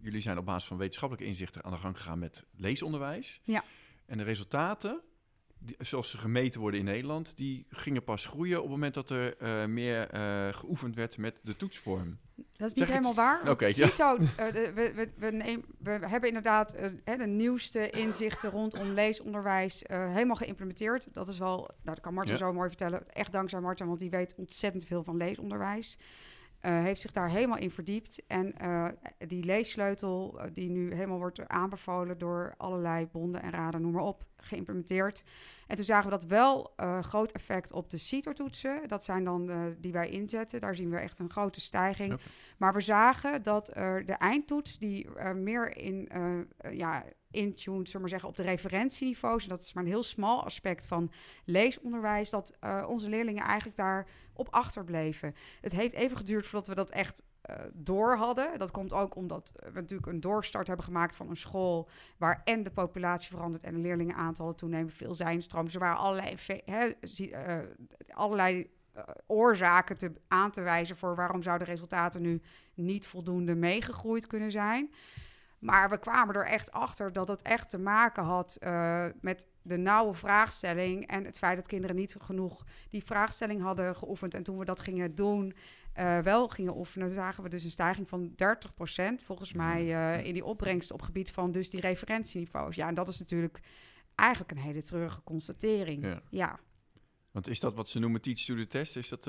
[0.00, 3.40] jullie zijn op basis van wetenschappelijke inzichten aan de gang gegaan met leesonderwijs.
[3.42, 3.64] Ja.
[4.06, 5.00] En de resultaten,
[5.58, 9.10] die, zoals ze gemeten worden in Nederland, die gingen pas groeien op het moment dat
[9.10, 10.08] er uh, meer
[10.54, 12.18] geoefend werd met de toetsvorm.
[12.56, 13.50] Dat is niet helemaal waar.
[13.50, 13.88] Okay, ja.
[13.88, 19.82] CITO, uh, we, we, we, neem, we, hebben inderdaad uh, de nieuwste inzichten rondom leesonderwijs
[19.90, 21.08] uh, helemaal geïmplementeerd.
[21.12, 22.38] Dat is wel, nou, dat kan Martin ja.
[22.38, 23.12] zo mooi vertellen.
[23.12, 25.98] Echt dankzij Martin, want die weet ontzettend veel van leesonderwijs.
[26.72, 28.22] Heeft zich daar helemaal in verdiept.
[28.26, 28.54] En
[29.18, 34.24] die leessleutel, die nu helemaal wordt aanbevolen door allerlei bonden en raden, noem maar op,
[34.36, 35.24] geïmplementeerd.
[35.66, 38.88] En toen zagen we dat wel groot effect op de CITO-toetsen.
[38.88, 40.60] Dat zijn dan die wij inzetten.
[40.60, 42.12] Daar zien we echt een grote stijging.
[42.12, 42.24] Okay.
[42.58, 43.66] Maar we zagen dat
[44.06, 46.08] de eindtoets, die meer in,
[46.70, 49.42] ja, intune, zullen maar zeggen, op de referentieniveaus.
[49.42, 51.10] En dat is maar een heel smal aspect van
[51.44, 52.30] leesonderwijs.
[52.30, 55.34] Dat onze leerlingen eigenlijk daar op achterbleven.
[55.60, 58.58] Het heeft even geduurd voordat we dat echt eh, door hadden.
[58.58, 62.62] Dat komt ook omdat we natuurlijk een doorstart hebben gemaakt van een school waar en
[62.62, 65.64] de populatie verandert en de leerlingenaantallen toenemen, veel zijnstroom.
[65.64, 67.58] Dus er waren allerlei, eh,
[68.08, 72.42] allerlei eh, oorzaken te, aan te wijzen voor waarom zouden resultaten nu
[72.74, 74.90] niet voldoende meegegroeid kunnen zijn.
[75.64, 79.76] Maar we kwamen er echt achter dat het echt te maken had eh, met de
[79.76, 84.34] nauwe vraagstelling en het feit dat kinderen niet genoeg die vraagstelling hadden geoefend.
[84.34, 85.54] En toen we dat gingen doen,
[85.92, 90.32] eh, wel gingen oefenen, zagen we dus een stijging van 30% volgens mij eh, in
[90.32, 92.76] die opbrengst op gebied van dus die referentieniveaus.
[92.76, 93.60] Ja, en dat is natuurlijk
[94.14, 96.04] eigenlijk een hele treurige constatering.
[96.04, 96.22] Ja.
[96.30, 96.60] ja.
[97.30, 98.96] Want is dat wat ze noemen teach to the test?
[98.96, 99.26] Is dat...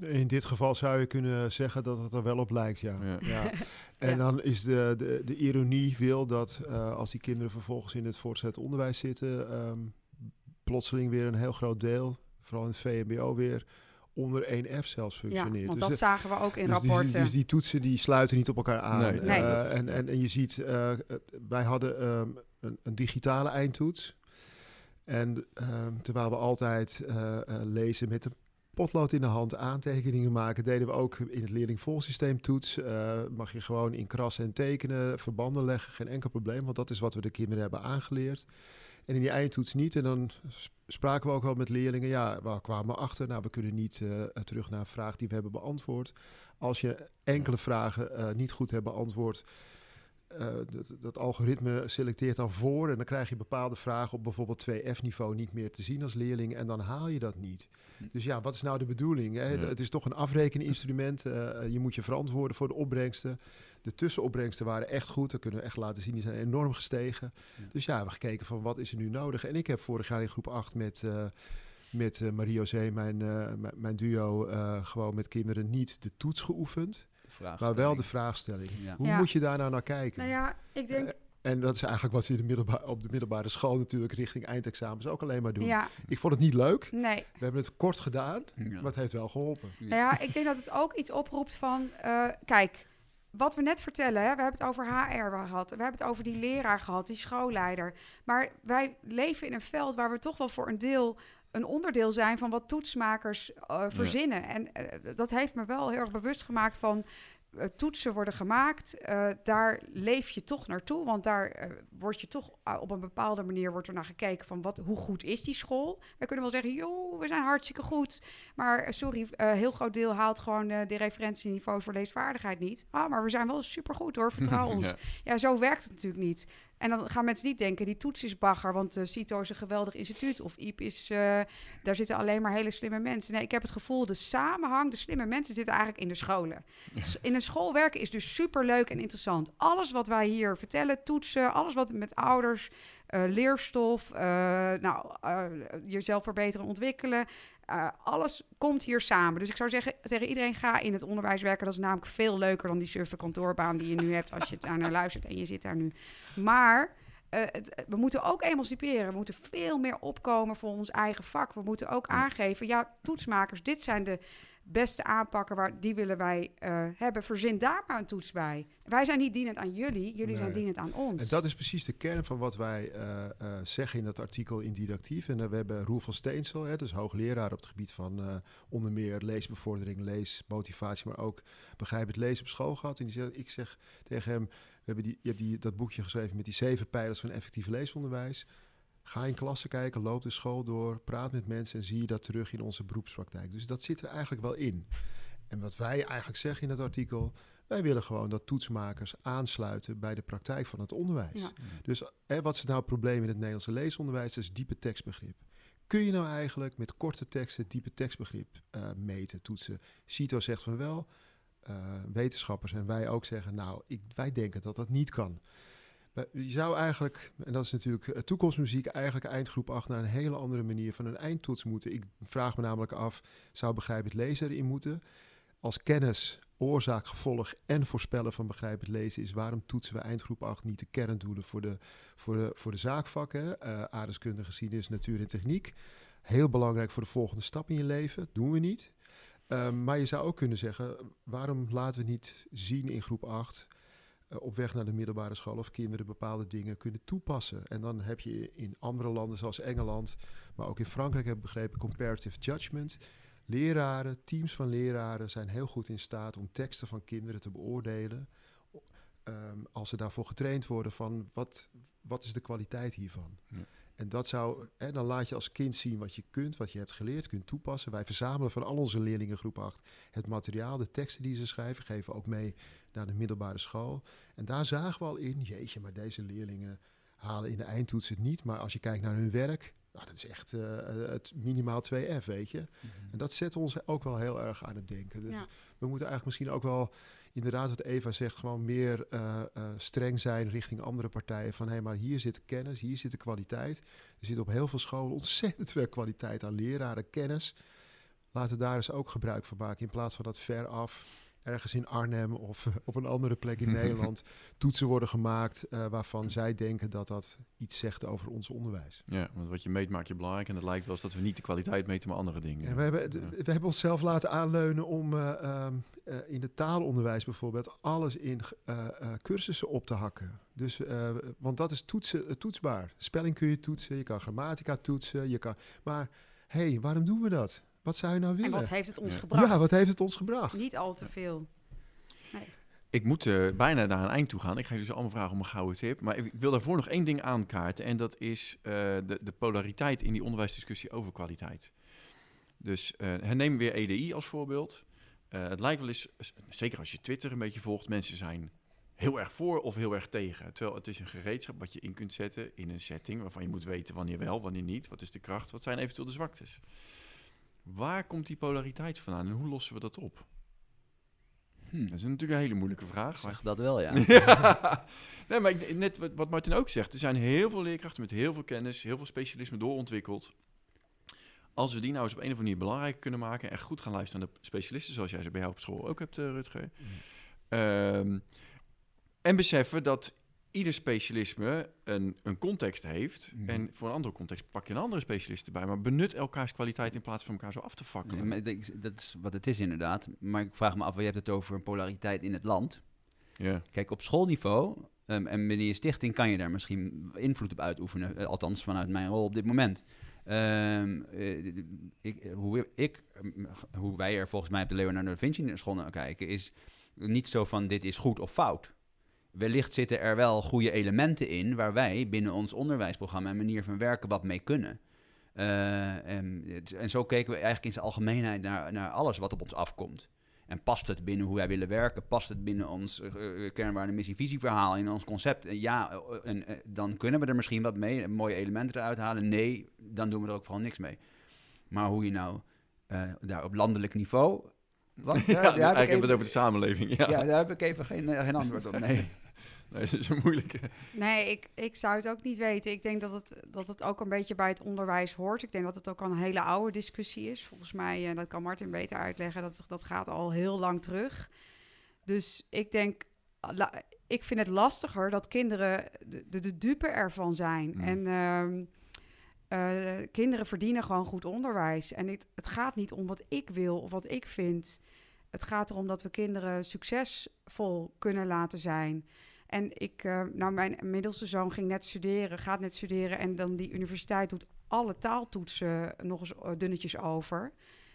[0.00, 2.98] In dit geval zou je kunnen zeggen dat het er wel op lijkt, ja.
[3.02, 3.16] Ja.
[3.20, 3.50] ja.
[3.98, 4.16] En Ja.
[4.16, 8.16] dan is de, de, de ironie wil dat eh, als die kinderen vervolgens in het
[8.16, 9.78] voortgezet onderwijs zitten, ehm,
[10.64, 13.66] plotseling weer een heel groot deel, vooral in het VMBO weer,
[14.12, 15.66] onder 1F zelfs ja, functioneert.
[15.66, 17.20] want Dus dat de- zagen we ook in dus die- rapporten.
[17.22, 19.00] dus die toetsen die sluiten niet op elkaar aan.
[19.00, 19.40] Nee, Nee.
[19.42, 20.92] Eh, dat is- en, en, en je ziet, eh,
[21.48, 22.28] wij hadden ehm,
[22.60, 24.16] een, een digitale eindtoets.
[25.04, 28.32] En ehm, terwijl we altijd eh, eh, lezen met een
[28.76, 32.78] potlood in de hand, aantekeningen maken, deden we ook in het leerlingvolsysteem toets.
[32.78, 36.90] Eh, mag je gewoon in krassen en tekenen, verbanden leggen, geen enkel probleem, want dat
[36.90, 38.46] is wat we de kinderen hebben aangeleerd.
[39.04, 39.96] En in die eindtoets niet.
[39.96, 40.30] En dan
[40.86, 42.08] spraken we ook wel met leerlingen.
[42.08, 43.28] Ja, we kwamen achter.
[43.28, 46.12] Nou, we kunnen niet eh, terug naar een vraag die we hebben beantwoord.
[46.58, 49.44] Als je enkele vragen eh, niet goed hebt beantwoord,
[50.28, 52.90] eh, dat, dat algoritme selecteert dan voor.
[52.90, 56.54] En dan krijg je bepaalde vragen op bijvoorbeeld 2F-niveau niet meer te zien als leerling.
[56.54, 57.68] En dan haal je dat niet.
[58.12, 59.34] Dus ja, wat is nou de bedoeling?
[59.36, 59.48] Hè?
[59.52, 59.58] Ja.
[59.58, 61.26] Het is toch een afrekeninstrument.
[61.26, 63.40] eh, je moet je verantwoorden voor de opbrengsten.
[63.82, 65.30] De tussenopbrengsten waren echt goed.
[65.30, 66.12] Dat kunnen we echt laten zien.
[66.14, 67.32] Die zijn enorm gestegen.
[67.56, 67.64] Ja.
[67.72, 69.44] Dus ja, we hebben gekeken van wat is er nu nodig.
[69.46, 71.24] En ik heb vorig jaar in groep 8 met, eh
[71.90, 73.16] met eh, Marie-José, mijn,
[73.76, 74.48] mijn- duo,
[74.82, 77.06] gewoon met kinderen niet de toets geoefend.
[77.40, 78.70] Maar wel de vraagstelling.
[78.82, 78.94] Ja.
[78.96, 79.16] Hoe Ja.
[79.18, 80.18] moet je daar nou naar kijken?
[80.18, 81.12] Nou ja, ik denk...
[81.40, 85.06] En dat is eigenlijk wat ze in de op de middelbare school natuurlijk richting eindexamens
[85.06, 85.64] ook alleen maar doen.
[85.64, 86.88] ja, Ik vond het niet leuk.
[86.92, 87.16] nee.
[87.38, 88.64] We hebben het kort gedaan, Ja.
[88.68, 89.70] maar het heeft wel geholpen.
[89.78, 91.88] Nou ja, ik denk dat het ook iets oproept van...
[92.02, 92.86] eh, kijk,
[93.30, 95.70] wat we net vertellen, hè, we hebben het over HR gehad.
[95.70, 97.94] We hebben het over die leraar gehad, die schoolleider.
[98.24, 101.16] Maar wij leven in een veld waar we toch wel voor een deel...
[101.56, 104.42] een onderdeel zijn van wat toetsmakers eh, verzinnen.
[104.48, 107.04] En eh, dat heeft me wel heel erg bewust gemaakt van...
[107.58, 108.96] eh, toetsen worden gemaakt,
[109.42, 111.04] daar leef je toch naartoe.
[111.04, 112.50] Want daar eh, word je toch
[112.80, 116.02] op een bepaalde manier wordt er naar gekeken van wat, hoe goed is die school.
[116.18, 118.22] We kunnen wel zeggen, joh, we zijn hartstikke goed.
[118.54, 122.86] Maar sorry, heel groot deel haalt gewoon de referentieniveaus voor leesvaardigheid niet.
[122.90, 124.86] Ah, maar we zijn wel supergoed hoor, vertrouw ons.
[124.86, 124.94] Ja.
[125.24, 126.46] Ja, zo werkt het natuurlijk niet.
[126.78, 129.56] En dan gaan mensen niet denken, die toets is bagger, want uh, CITO is een
[129.56, 130.40] geweldig instituut.
[130.40, 131.18] Of IEP is, uh,
[131.82, 133.34] daar zitten alleen maar hele slimme mensen.
[133.34, 136.64] Nee, ik heb het gevoel, de samenhang, de slimme mensen zitten eigenlijk in de scholen.
[136.94, 137.02] Ja.
[137.22, 139.52] In een school werken is dus superleuk en interessant.
[139.56, 142.70] Alles wat wij hier vertellen, toetsen, alles wat met ouders,
[143.10, 144.12] uh, leerstof,
[144.80, 145.12] nou,
[145.84, 147.26] jezelf verbeteren en ontwikkelen.
[147.70, 149.40] Uh, alles komt hier samen.
[149.40, 151.64] Dus ik zou zeggen tegen iedereen: ga in het onderwijs werken.
[151.64, 154.58] Dat is namelijk veel leuker dan die suffe kantoorbaan die je nu hebt als je
[154.60, 155.92] daar naar luistert en je zit daar nu.
[156.34, 156.94] Maar
[157.30, 159.06] uh, het, we moeten ook emanciperen.
[159.06, 161.52] We moeten veel meer opkomen voor ons eigen vak.
[161.52, 164.18] We moeten ook aangeven: ja, toetsmakers, dit zijn de
[164.68, 167.22] beste aanpakken, waar, die willen wij uh, hebben.
[167.22, 168.66] Verzin daar maar een toets bij.
[168.84, 170.36] Wij zijn niet dienend aan jullie, jullie nee.
[170.36, 171.22] zijn dienend aan ons.
[171.22, 174.60] En dat is precies de kern van wat wij uh, uh, zeggen in dat artikel
[174.60, 175.28] in Didactief.
[175.28, 179.20] En we hebben Roel van Steensel, hè, dus hoogleraar op het gebied van onder meer
[179.20, 181.42] leesbevordering, leesmotivatie, maar ook
[181.76, 182.98] begrijp het lezen op school gehad.
[182.98, 184.44] En die zegt, ik zeg tegen hem,
[184.86, 187.66] we hebben die, je hebt die, dat boekje geschreven met die zeven pijlers van effectief
[187.66, 188.46] leesonderwijs.
[189.08, 192.22] Ga in klassen kijken, loop de school door, praat met mensen en zie je dat
[192.22, 193.50] terug in onze beroepspraktijk.
[193.50, 194.86] Dus dat zit er eigenlijk wel in.
[195.48, 197.32] En wat wij eigenlijk zeggen in het artikel,
[197.66, 201.40] wij willen gewoon dat toetsmakers aansluiten bij de praktijk van het onderwijs.
[201.40, 201.52] Ja.
[201.82, 204.34] Dus hè, wat is nou het probleem in het Nederlandse leesonderwijs?
[204.34, 205.36] Dat is diepe tekstbegrip.
[205.86, 209.80] Kun je nou eigenlijk met korte teksten diepe tekstbegrip uh, meten, toetsen?
[210.04, 211.06] CITO zegt van wel,
[211.68, 211.76] uh,
[212.12, 215.40] wetenschappers en wij ook zeggen, nou, ik, wij denken dat dat niet kan.
[216.32, 220.62] Je zou eigenlijk, en dat is natuurlijk toekomstmuziek, eigenlijk eindgroep 8 naar een hele andere
[220.62, 221.92] manier van een eindtoets moeten.
[221.92, 225.02] Ik vraag me namelijk af, zou begrijpend lezen erin moeten?
[225.60, 230.64] Als kennis, oorzaak, gevolg en voorspellen van begrijpend lezen is, waarom toetsen we eindgroep 8
[230.64, 231.78] niet de kerndoelen voor de,
[232.16, 233.56] voor de, voor de zaakvakken?
[233.64, 235.74] Uh, aardeskunde, geschiedenis, natuur en techniek.
[236.20, 238.90] Heel belangrijk voor de volgende stap in je leven, doen we niet.
[239.48, 243.66] Uh, maar je zou ook kunnen zeggen, waarom laten we niet zien in groep 8
[243.70, 243.75] uh,
[244.28, 247.64] op weg naar de middelbare school of kinderen bepaalde dingen kunnen toepassen.
[247.64, 250.16] En dan heb je in andere landen zoals Engeland,
[250.56, 252.98] maar ook in Frankrijk heb ik begrepen, comparative judgment.
[253.44, 258.28] Leraren, teams van leraren zijn heel goed in staat om teksten van kinderen te beoordelen.
[259.22, 261.68] Ehm, als ze daarvoor getraind worden van wat,
[262.00, 263.38] wat is de kwaliteit hiervan.
[263.96, 266.78] En dat zou, en dan laat je als kind zien wat je kunt, wat je
[266.78, 267.92] hebt geleerd, kunt toepassen.
[267.92, 269.78] Wij verzamelen van al onze leerlingen groep 8
[270.10, 272.54] het materiaal, de teksten die ze schrijven, geven ook mee
[272.92, 274.02] naar de middelbare school.
[274.34, 276.80] En daar zagen we al in, jeetje, maar deze leerlingen
[277.16, 278.44] halen in de eindtoets het niet.
[278.44, 282.24] Maar als je kijkt naar hun werk, nou, dat is echt uh, het minimaal 2F,
[282.24, 282.58] weet je.
[282.80, 283.12] Mhm.
[283.12, 285.22] En dat zet ons ook wel heel erg aan het denken.
[285.22, 285.46] Dus Ja.
[285.78, 286.92] we moeten eigenlijk misschien ook wel,
[287.36, 291.52] inderdaad wat Eva zegt, gewoon meer uh, uh, streng zijn richting andere partijen.
[291.52, 293.78] Van hé, maar hier zit kennis, hier zit de kwaliteit.
[294.20, 297.54] Er zit op heel veel scholen ontzettend veel kwaliteit aan leraren, kennis.
[298.30, 299.80] Laten we daar eens ook gebruik van maken.
[299.80, 301.06] In plaats van dat ver af,
[301.46, 304.22] ergens in Arnhem of op een andere plek in Nederland,
[304.58, 309.02] toetsen worden gemaakt uh, waarvan zij denken dat dat iets zegt over ons onderwijs.
[309.06, 311.20] Ja, want wat je meet maak je belangrijk en het lijkt wel eens dat we
[311.20, 312.68] niet de kwaliteit meten, maar andere dingen.
[312.68, 313.28] Ja, we, hebben, ja.
[313.28, 318.40] we hebben onszelf laten aanleunen om uh, um, uh, in het taalonderwijs bijvoorbeeld alles in
[319.22, 320.40] cursussen op te hakken.
[320.52, 320.80] Dus,
[321.38, 322.94] want dat is toetsen, toetsbaar.
[322.96, 325.54] Spelling kun je toetsen, je kan grammatica toetsen, je kan...
[325.82, 326.10] Maar
[326.46, 327.62] hé, hey, waarom doen we dat?
[327.86, 328.52] Wat zou je nou willen?
[328.52, 329.20] En wat heeft het ons ja.
[329.20, 329.48] gebracht?
[329.48, 330.58] Ja, wat heeft het ons gebracht?
[330.58, 331.46] Niet al te veel.
[332.32, 332.42] Nee.
[332.90, 334.58] Ik moet uh, bijna naar een eind toe gaan.
[334.58, 336.00] Ik ga jullie zo allemaal vragen om een gouden tip.
[336.00, 337.84] Maar ik wil daarvoor nog één ding aankaarten.
[337.84, 341.72] En dat is uh, de, de, polariteit in die onderwijsdiscussie over kwaliteit.
[342.56, 344.84] Dus uh, herneem weer EDI als voorbeeld.
[345.28, 346.08] het lijkt wel eens,
[346.48, 348.50] zeker als je Twitter een beetje volgt, mensen zijn
[348.94, 350.52] heel erg voor of heel erg tegen.
[350.52, 353.48] Terwijl het is een gereedschap wat je in kunt zetten in een setting waarvan je
[353.48, 354.88] moet weten wanneer wel, wanneer niet.
[354.88, 356.60] Wat is de kracht, wat zijn eventueel de zwaktes.
[357.74, 360.26] Waar komt die polariteit vandaan en hoe lossen we dat op?
[361.70, 361.86] Hm.
[361.86, 363.18] Dat is natuurlijk een hele moeilijke vraag.
[363.18, 363.92] Zeg dat wel, ja.
[364.06, 364.84] ja.
[365.28, 366.92] nee, maar ik, net wat, wat Martin ook zegt.
[366.92, 370.32] Er zijn heel veel leerkrachten met heel veel kennis, heel veel specialisme doorontwikkeld.
[371.54, 373.50] Als we die nou eens op een of andere manier belangrijk kunnen maken...
[373.50, 374.94] en goed gaan luisteren naar de specialisten...
[374.94, 376.70] zoals jij ze bij jou op school ook hebt, uh, Rutger.
[377.48, 378.22] Um,
[379.22, 380.14] en beseffen dat
[380.56, 383.32] ieder specialisme een, een context heeft.
[383.36, 383.48] Mm.
[383.48, 385.66] En voor een andere context pak je een andere specialist erbij.
[385.66, 388.28] Maar benut elkaars kwaliteit in plaats van elkaar zo af te fakkelen.
[388.28, 388.42] Nee,
[388.80, 390.08] dat is wat het is inderdaad.
[390.18, 392.82] Maar ik vraag me af, je hebt het over een polariteit in het land.
[393.36, 393.62] Ja.
[393.70, 394.76] Kijk, op schoolniveau
[395.06, 398.14] um, en binnen je stichting kan je daar misschien invloed op uitoefenen.
[398.18, 399.84] Uh, althans, vanuit mijn rol op dit moment.
[400.28, 401.56] Um, uh,
[402.00, 403.02] ik, hoe, ik,
[403.78, 406.28] hoe wij er volgens mij op de Leonardo da Vinci school naar kijken...
[406.28, 406.52] is
[406.94, 408.74] niet zo van dit is goed of fout
[409.38, 413.78] wellicht zitten er wel goede elementen in waar wij binnen ons onderwijsprogramma en manier van
[413.78, 414.80] werken wat mee kunnen.
[415.34, 416.44] Uh, en,
[416.78, 420.08] en, zo keken we eigenlijk in zijn algemeenheid naar, naar alles wat op ons afkomt.
[420.46, 422.06] En past het binnen hoe wij willen werken?
[422.06, 425.46] Past het binnen ons uh, kernwaarde, missie, visie verhaal, in ons concept?
[425.48, 429.28] Ja, en, dan kunnen we er misschien wat mee, mooie elementen eruit halen.
[429.28, 430.98] Nee, dan doen we er ook vooral niks mee.
[431.68, 432.40] Maar hoe je nou
[433.20, 434.44] daar op landelijk niveau...
[434.96, 436.96] Want, ja, daar, daar heb ik heb het over de samenleving.
[436.96, 437.10] Ja.
[437.10, 438.78] ja, daar heb ik even geen, geen antwoord op.
[438.78, 439.08] Nee.
[439.68, 440.58] Nee, dat is een moeilijke.
[440.92, 442.70] Nee, ik, ik zou het ook niet weten.
[442.70, 445.42] Ik denk dat het, dat het ook een beetje bij het onderwijs hoort.
[445.42, 447.44] Ik denk dat het ook al een hele oude discussie is.
[447.44, 451.30] Volgens mij, en dat kan Martin beter uitleggen, dat, dat gaat al heel lang terug.
[452.04, 453.02] Dus ik denk,
[454.06, 457.72] ik vind het lastiger dat kinderen de, de, de dupe ervan zijn.
[457.74, 457.80] Mm.
[457.80, 458.66] En uh,
[459.48, 461.92] uh, kinderen verdienen gewoon goed onderwijs.
[461.92, 464.80] En het, het gaat niet om wat ik wil of wat ik vind.
[465.30, 469.06] Het gaat erom dat we kinderen succesvol kunnen laten zijn.
[469.46, 473.18] En ik, uh, nou, mijn middelste zoon ging net studeren, gaat net studeren.
[473.18, 477.52] En dan die universiteit doet alle taaltoetsen nog eens dunnetjes over.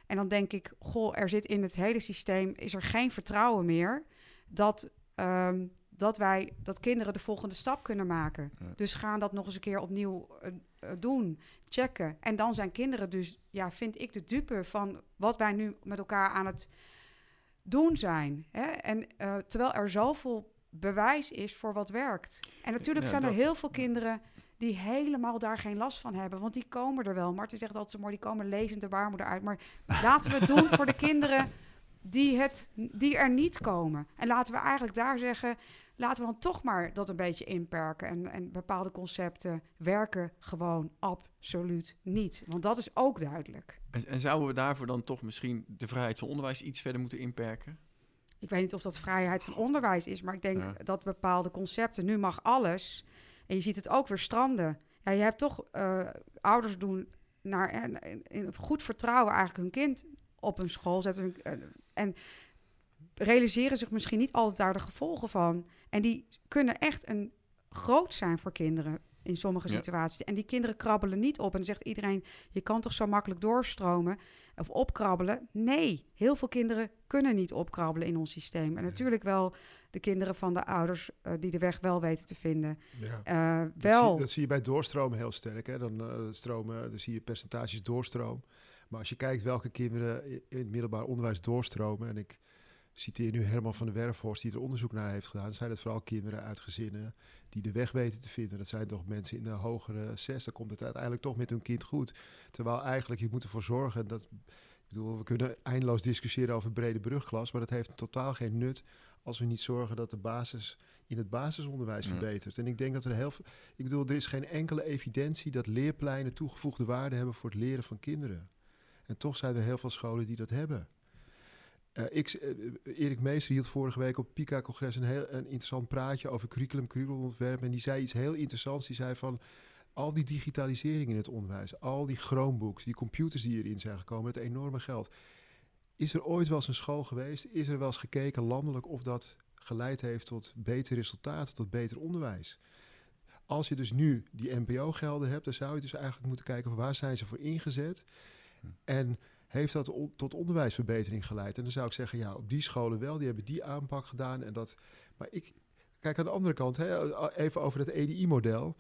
[0.07, 3.65] En dan denk ik, goh, er zit in het hele systeem, is er geen vertrouwen
[3.65, 4.03] meer
[4.47, 5.71] dat, um,
[6.01, 8.51] dat wij, dat kinderen de volgende stap kunnen maken.
[8.59, 8.65] Ja.
[8.75, 10.49] Dus gaan dat nog eens een keer opnieuw uh,
[10.83, 11.39] uh, doen,
[11.69, 12.17] checken.
[12.19, 15.97] En dan zijn kinderen dus, ja, vind ik de dupe van wat wij nu met
[15.99, 16.67] elkaar aan het
[17.61, 18.45] doen zijn.
[18.51, 18.65] Hè?
[18.65, 22.39] En uh, terwijl er zoveel bewijs is voor wat werkt.
[22.63, 24.21] En natuurlijk ja, zijn er heel veel kinderen
[24.57, 27.33] die helemaal daar geen last van hebben, want die komen er wel.
[27.33, 29.43] Martin zegt altijd zo mooi, die komen lezend de baarmoeder uit.
[29.43, 29.59] Maar
[30.03, 31.51] laten we het doen voor de kinderen
[32.01, 34.07] die, het, die er niet komen.
[34.15, 35.57] En laten we eigenlijk daar zeggen,
[35.95, 38.07] laten we dan toch maar dat een beetje inperken.
[38.07, 42.43] En, en bepaalde concepten werken gewoon absoluut niet.
[42.45, 43.81] Want dat is ook duidelijk.
[43.91, 47.19] En, en zouden we daarvoor dan toch misschien de vrijheid van onderwijs iets verder moeten
[47.19, 47.79] inperken?
[48.39, 50.73] Ik weet niet of dat vrijheid van onderwijs is, maar ik denk ja.
[50.83, 53.05] dat bepaalde concepten, nu mag alles.
[53.47, 54.79] En je ziet het ook weer stranden.
[55.03, 56.07] Ja, je hebt toch uh,
[56.41, 60.05] ouders doen naar en, in goed vertrouwen eigenlijk hun kind
[60.39, 61.23] op een school zetten.
[61.23, 62.15] Hun, uh, en
[63.15, 65.65] realiseren zich misschien niet altijd daar de gevolgen van.
[65.89, 67.31] En die kunnen echt een
[67.69, 68.99] groot zijn voor kinderen.
[69.23, 69.75] in sommige Ja.
[69.75, 70.23] situaties.
[70.23, 71.51] En die kinderen krabbelen niet op.
[71.51, 74.17] En dan zegt iedereen, je kan toch zo makkelijk doorstromen
[74.55, 75.47] of opkrabbelen?
[75.51, 78.77] Nee, heel veel kinderen kunnen niet opkrabbelen in ons systeem.
[78.77, 79.55] En natuurlijk wel
[79.89, 82.79] de kinderen van de ouders eh, die de weg wel weten te vinden.
[82.99, 83.21] Ja.
[83.23, 85.67] Eh, Dat, wel, zie, dat zie je bij doorstromen heel sterk.
[85.67, 85.77] Hè?
[85.77, 88.43] Dan, eh, stromen, dan zie je percentages doorstroom.
[88.87, 92.09] Maar als je kijkt welke kinderen in het middelbaar onderwijs doorstromen...
[92.09, 92.39] en ik
[92.91, 95.53] citeer nu Herman van der Werfhorst die er onderzoek naar heeft gedaan...
[95.53, 97.13] zijn het vooral kinderen uit gezinnen
[97.49, 98.57] die de weg weten te vinden.
[98.57, 100.43] Dat zijn toch mensen in de hogere zes.
[100.43, 102.13] Dan komt het uiteindelijk toch met hun kind goed.
[102.51, 104.07] Terwijl eigenlijk je moet ervoor zorgen...
[104.07, 104.29] dat ik
[104.87, 107.51] bedoel, we kunnen eindeloos discussiëren over brede brugklas...
[107.51, 108.83] maar dat heeft totaal geen nut
[109.23, 110.77] als we niet zorgen dat de basis
[111.07, 112.11] in het basisonderwijs Ja.
[112.11, 112.57] verbetert.
[112.57, 113.45] En ik denk dat er heel veel...
[113.75, 117.83] Ik bedoel, er is geen enkele evidentie dat leerpleinen toegevoegde waarde hebben voor het leren
[117.83, 118.49] van kinderen.
[119.05, 120.87] En toch zijn er heel veel scholen die dat hebben.
[121.91, 122.49] Eh, ik, eh,
[122.83, 127.61] Erik Meester hield vorige week op PICA-congres een heel een interessant praatje over curriculum, curriculumontwerp.
[127.61, 128.87] En die zei iets heel interessants.
[128.87, 129.39] Die zei van
[129.93, 134.33] al die digitalisering in het onderwijs, al die Chromebooks, die computers die erin zijn gekomen,
[134.33, 135.09] het enorme geld.
[135.95, 137.45] Is er ooit wel eens een school geweest?
[137.45, 141.99] Is er wel eens gekeken landelijk of dat geleid heeft tot betere resultaten, tot beter
[141.99, 142.59] onderwijs?
[143.45, 146.79] Als je dus nu die NPO-gelden hebt, dan zou je dus eigenlijk moeten kijken van
[146.79, 148.05] waar zijn ze voor ingezet
[148.61, 148.67] Hm.
[148.83, 149.19] en
[149.51, 151.57] heeft dat on- tot onderwijsverbetering geleid?
[151.57, 154.43] En dan zou ik zeggen, ja, op die scholen wel, die hebben die aanpak gedaan
[154.43, 154.75] en dat.
[155.17, 155.53] Maar ik
[155.99, 158.75] kijk aan de andere kant, hè, even over het EDI-model.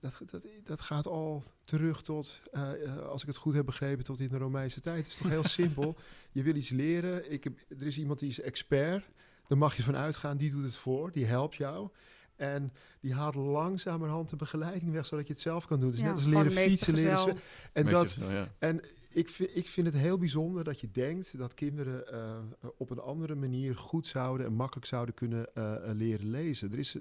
[0.00, 4.04] Dat, dat, dat gaat al terug tot, eh, eh, als ik het goed heb begrepen,
[4.04, 4.96] tot in de Romeinse tijd.
[4.96, 5.96] Het is toch heel simpel.
[6.32, 7.32] Je wil iets leren.
[7.32, 9.08] Ik heb, er is iemand die is expert.
[9.46, 10.36] Daar mag je van uitgaan.
[10.36, 11.12] Die doet het voor.
[11.12, 11.88] Die helpt jou.
[12.36, 15.90] En die haalt langzamerhand de begeleiding weg, zodat je het zelf kan doen.
[15.90, 17.36] Dus Ja, net als leren fietsen, leren
[17.72, 18.52] En dat, ja.
[18.58, 22.68] en ik vind, ik vind het heel bijzonder dat je denkt dat kinderen eh, eh,
[22.76, 26.72] op een andere manier goed zouden en makkelijk zouden kunnen eh, leren lezen.
[26.72, 26.96] Er is,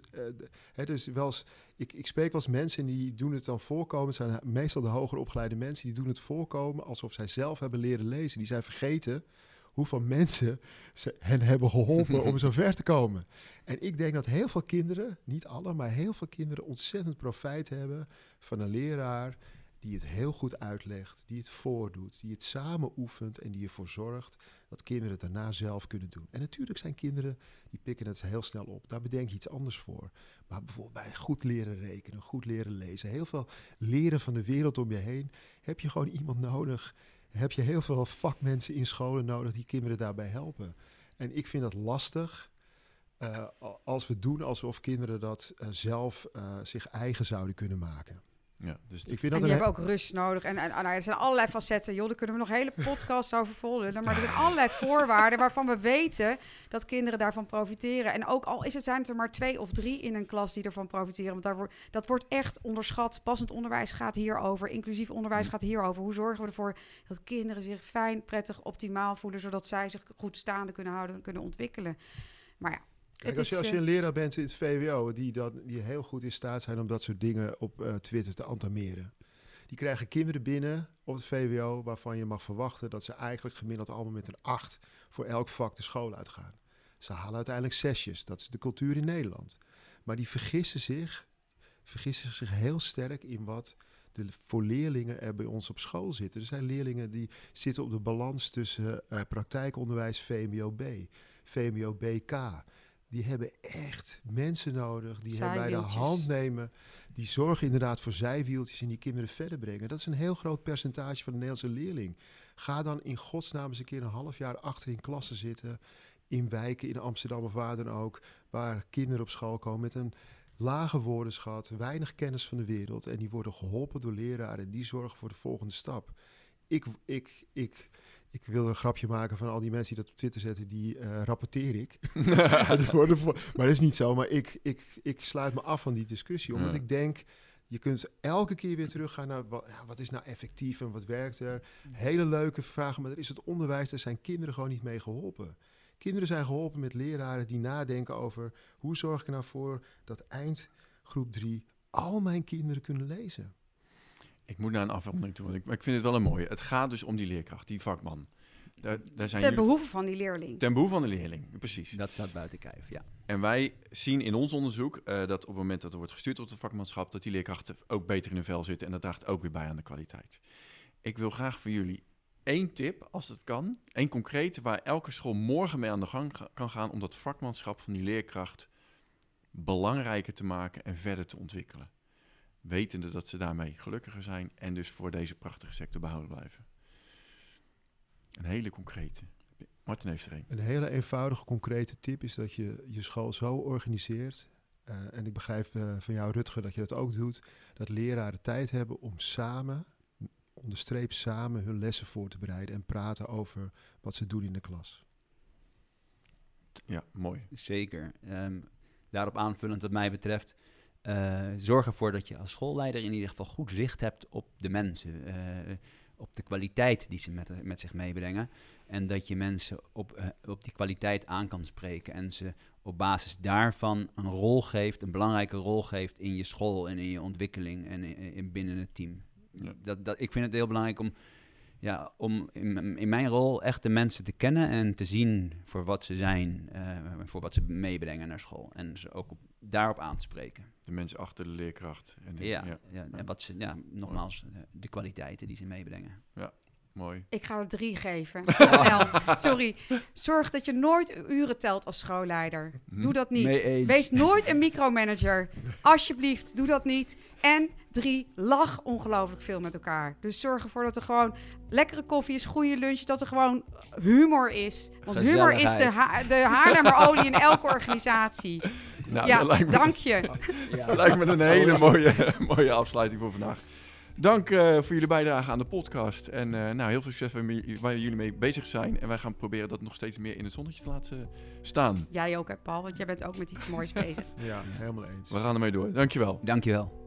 [0.73, 1.33] hè, is wel
[1.75, 4.07] ik, ik spreek wel eens mensen en die doen het dan voorkomen.
[4.07, 7.79] Het zijn meestal de hoger opgeleide mensen die doen het voorkomen alsof zij zelf hebben
[7.79, 8.37] leren lezen.
[8.37, 9.23] Die zijn vergeten
[9.63, 10.59] hoeveel mensen
[10.93, 13.27] ze hen hebben geholpen om zo ver te komen.
[13.63, 17.69] En ik denk dat heel veel kinderen, niet alle, maar heel veel kinderen ontzettend profijt
[17.69, 18.07] hebben
[18.39, 19.37] van een leraar
[19.79, 23.87] die het heel goed uitlegt, die het voordoet, die het samen oefent en die ervoor
[23.87, 24.35] zorgt
[24.67, 26.27] dat kinderen het daarna zelf kunnen doen.
[26.29, 28.89] En natuurlijk zijn kinderen, die pikken het heel snel op.
[28.89, 30.11] Daar bedenk je iets anders voor.
[30.47, 33.47] Maar bijvoorbeeld bij goed leren rekenen, goed leren lezen, heel veel
[33.77, 36.95] leren van de wereld om je heen, heb je gewoon iemand nodig.
[37.31, 40.75] Heb je heel veel vakmensen in scholen nodig die kinderen daarbij helpen.
[41.17, 42.49] En ik vind dat lastig.
[43.17, 43.47] eh,
[43.83, 48.21] als we doen alsof kinderen dat eh, zelf eh, zich eigen zouden kunnen maken.
[48.59, 50.43] Ja, dus Ik vind En die ook rust nodig.
[50.43, 51.93] En, en, en er zijn allerlei facetten.
[51.93, 53.93] Joh, daar kunnen we nog hele podcasts over volgen.
[53.93, 56.37] Maar er zijn allerlei voorwaarden waarvan we weten
[56.69, 58.13] dat kinderen daarvan profiteren.
[58.13, 60.53] En ook al is het, zijn het er maar twee of drie in een klas
[60.53, 61.31] die ervan profiteren.
[61.31, 63.21] Want daar wordt, dat wordt echt onderschat.
[63.23, 64.69] Passend onderwijs gaat hierover.
[64.69, 65.51] Inclusief onderwijs Mm.
[65.51, 66.01] gaat hierover.
[66.01, 66.77] Hoe zorgen we ervoor
[67.07, 69.39] dat kinderen zich fijn, prettig, optimaal voelen.
[69.39, 71.97] Zodat zij zich goed staande kunnen houden en kunnen ontwikkelen.
[72.57, 72.81] Maar ja,
[73.17, 75.79] Kijk, als je, als je eh, een leraar bent in het VWO, die, dat, die
[75.79, 79.13] heel goed in staat zijn om dat soort dingen op eh, Twitter te antameren.
[79.67, 83.89] Die krijgen kinderen binnen op het VWO waarvan je mag verwachten dat ze eigenlijk gemiddeld
[83.89, 86.53] allemaal met een 8 voor elk vak de school uitgaan.
[86.97, 89.57] Ze halen uiteindelijk zesjes, dat is de cultuur in Nederland.
[90.03, 91.27] Maar die vergissen zich,
[91.83, 93.75] vergissen zich heel sterk in wat
[94.11, 96.39] de, voor leerlingen er bij ons op school zitten.
[96.39, 100.83] Er zijn leerlingen die zitten op de balans tussen eh, praktijkonderwijs VMBO-B,
[101.43, 102.31] VMBO-BK.
[103.09, 106.71] Die hebben echt mensen nodig die hen bij de hand nemen.
[107.13, 109.87] Die zorgen inderdaad voor zijwieltjes en die kinderen verder brengen.
[109.87, 112.17] Dat is een heel groot percentage van de Nederlandse leerling.
[112.55, 115.79] Ga dan in godsnaam eens een keer een half jaar achter in klassen zitten.
[116.27, 118.21] In wijken in Amsterdam of waar dan ook.
[118.49, 120.13] Waar kinderen op school komen met een
[120.57, 123.07] lage woordenschat, weinig kennis van de wereld.
[123.07, 126.11] En die worden geholpen door leraren en die zorgen voor de volgende stap.
[126.67, 127.89] Ik, ik, ik,
[128.41, 130.97] ik wil een grapje maken van al die mensen die dat op Twitter zetten, die
[130.99, 131.99] eh, rapporteer ik.
[133.55, 134.15] Maar dat is niet zo.
[134.15, 136.53] Maar ik, ik, ik sluit me af van die discussie.
[136.53, 136.77] Omdat Ja.
[136.77, 137.23] ik denk,
[137.67, 141.05] je kunt elke keer weer teruggaan naar wat, ja, wat is nou effectief en wat
[141.05, 141.63] werkt er.
[141.91, 145.57] Hele leuke vragen, maar er is het onderwijs, daar zijn kinderen gewoon niet mee geholpen.
[145.97, 150.19] Kinderen zijn geholpen met leraren die nadenken over hoe zorg ik er nou voor dat
[150.19, 150.69] eind
[151.03, 153.55] groep 3 al mijn kinderen kunnen lezen.
[154.47, 156.45] Ik moet naar een afronding toe, want ik, maar ik vind het wel een mooie.
[156.47, 158.27] Het gaat dus om die leerkracht, die vakman.
[158.81, 160.59] Daar, daar zijn ten jullie- behoeve van die leerling.
[160.59, 161.91] ten behoeve van de leerling, precies.
[161.91, 163.05] Dat staat buiten kijf, ja.
[163.25, 166.39] En wij zien in ons onderzoek eh, dat op het moment dat er wordt gestuurd
[166.39, 169.25] op de vakmanschap, dat die leerkrachten ook beter in hun vel zitten en dat draagt
[169.25, 170.39] ook weer bij aan de kwaliteit.
[171.01, 172.03] Ik wil graag van jullie
[172.43, 176.37] één tip, als het kan, één concreet, waar elke school morgen mee aan de gang
[176.37, 178.69] ga- kan gaan om dat vakmanschap van die leerkracht
[179.51, 181.89] belangrijker te maken en verder te ontwikkelen.
[182.67, 186.65] Wetende dat ze daarmee gelukkiger zijn en dus voor deze prachtige sector behouden blijven.
[188.31, 189.23] Een hele concrete.
[189.83, 190.45] Martin heeft er een.
[190.47, 194.49] Een hele eenvoudige, concrete tip is dat je je school zo organiseert.
[194.83, 197.43] eh, en ik begrijp eh, van jou, Rutger, dat je dat ook doet.
[197.73, 199.85] Dat leraren tijd hebben om samen,
[200.53, 202.75] onderstreep samen, hun lessen voor te bereiden.
[202.75, 205.05] En praten over wat ze doen in de klas.
[206.85, 207.47] Ja, mooi.
[207.51, 208.11] Zeker.
[208.21, 208.59] Ehm,
[209.09, 210.55] daarop aanvullend wat mij betreft,
[211.07, 214.69] eh, zorg ervoor dat je als schoolleider in ieder geval goed zicht hebt op de
[214.69, 215.25] mensen.
[215.25, 215.75] eh,
[216.19, 218.49] op de kwaliteit die ze met, met zich meebrengen.
[218.87, 222.13] En dat je mensen op, eh, op die kwaliteit aan kan spreken.
[222.13, 226.89] En ze op basis daarvan een rol geeft, een belangrijke rol geeft in je school
[226.89, 229.21] en in je ontwikkeling en in, in binnen het team.
[229.51, 229.73] Ja.
[229.83, 231.13] Dat, dat, ik vind het heel belangrijk om,
[231.79, 235.83] ja, om in, in mijn rol echt de mensen te kennen en te zien voor
[235.83, 238.71] wat ze zijn, eh, voor wat ze meebrengen naar school.
[238.73, 240.63] En ze ook op, daarop aan te spreken.
[240.83, 242.17] De mensen achter de leerkracht.
[242.25, 242.79] En, Ja, ja.
[242.89, 243.07] ja.
[243.11, 246.23] en wat ze, ja, nogmaals, eh, de kwaliteiten die ze meebrengen.
[246.97, 247.23] Mooi.
[247.29, 248.43] Ik ga er drie geven.
[248.47, 249.01] Snel.
[249.35, 249.75] Sorry.
[250.13, 252.71] Zorg dat je nooit uren telt als schoolleider.
[252.89, 253.01] Hm.
[253.01, 253.85] Doe dat niet.
[253.85, 255.49] Wees nooit een micromanager.
[255.81, 257.17] Alsjeblieft, doe dat niet.
[257.41, 260.15] En drie, lach ongelooflijk veel met elkaar.
[260.19, 261.35] Dus zorg ervoor dat er gewoon
[261.69, 263.63] lekkere koffie is, goede lunch, dat er gewoon
[264.01, 264.89] humor is.
[265.03, 268.61] Want humor is de, ha de Haarlemmerolie in elke organisatie.
[269.07, 270.29] Nou, ja, dat lijkt me, dank je.
[270.85, 272.13] dat lijkt me een hele mooie,
[272.47, 273.59] mooie afsluiting voor vandaag.
[274.19, 276.27] Dank eh, voor jullie bijdrage aan de podcast.
[276.27, 277.43] En eh, nou, heel veel succes waar,
[277.81, 278.99] waar jullie mee bezig zijn.
[278.99, 281.29] En wij gaan proberen dat nog steeds meer in het zonnetje te laten
[281.61, 282.07] staan.
[282.09, 284.23] Jij ook, hè, Paul, want jij bent ook met iets moois bezig.
[284.37, 285.29] Ja, helemaal eens.
[285.29, 285.91] We gaan ermee door.
[285.91, 286.39] Dankjewel.
[286.43, 287.06] Dankjewel.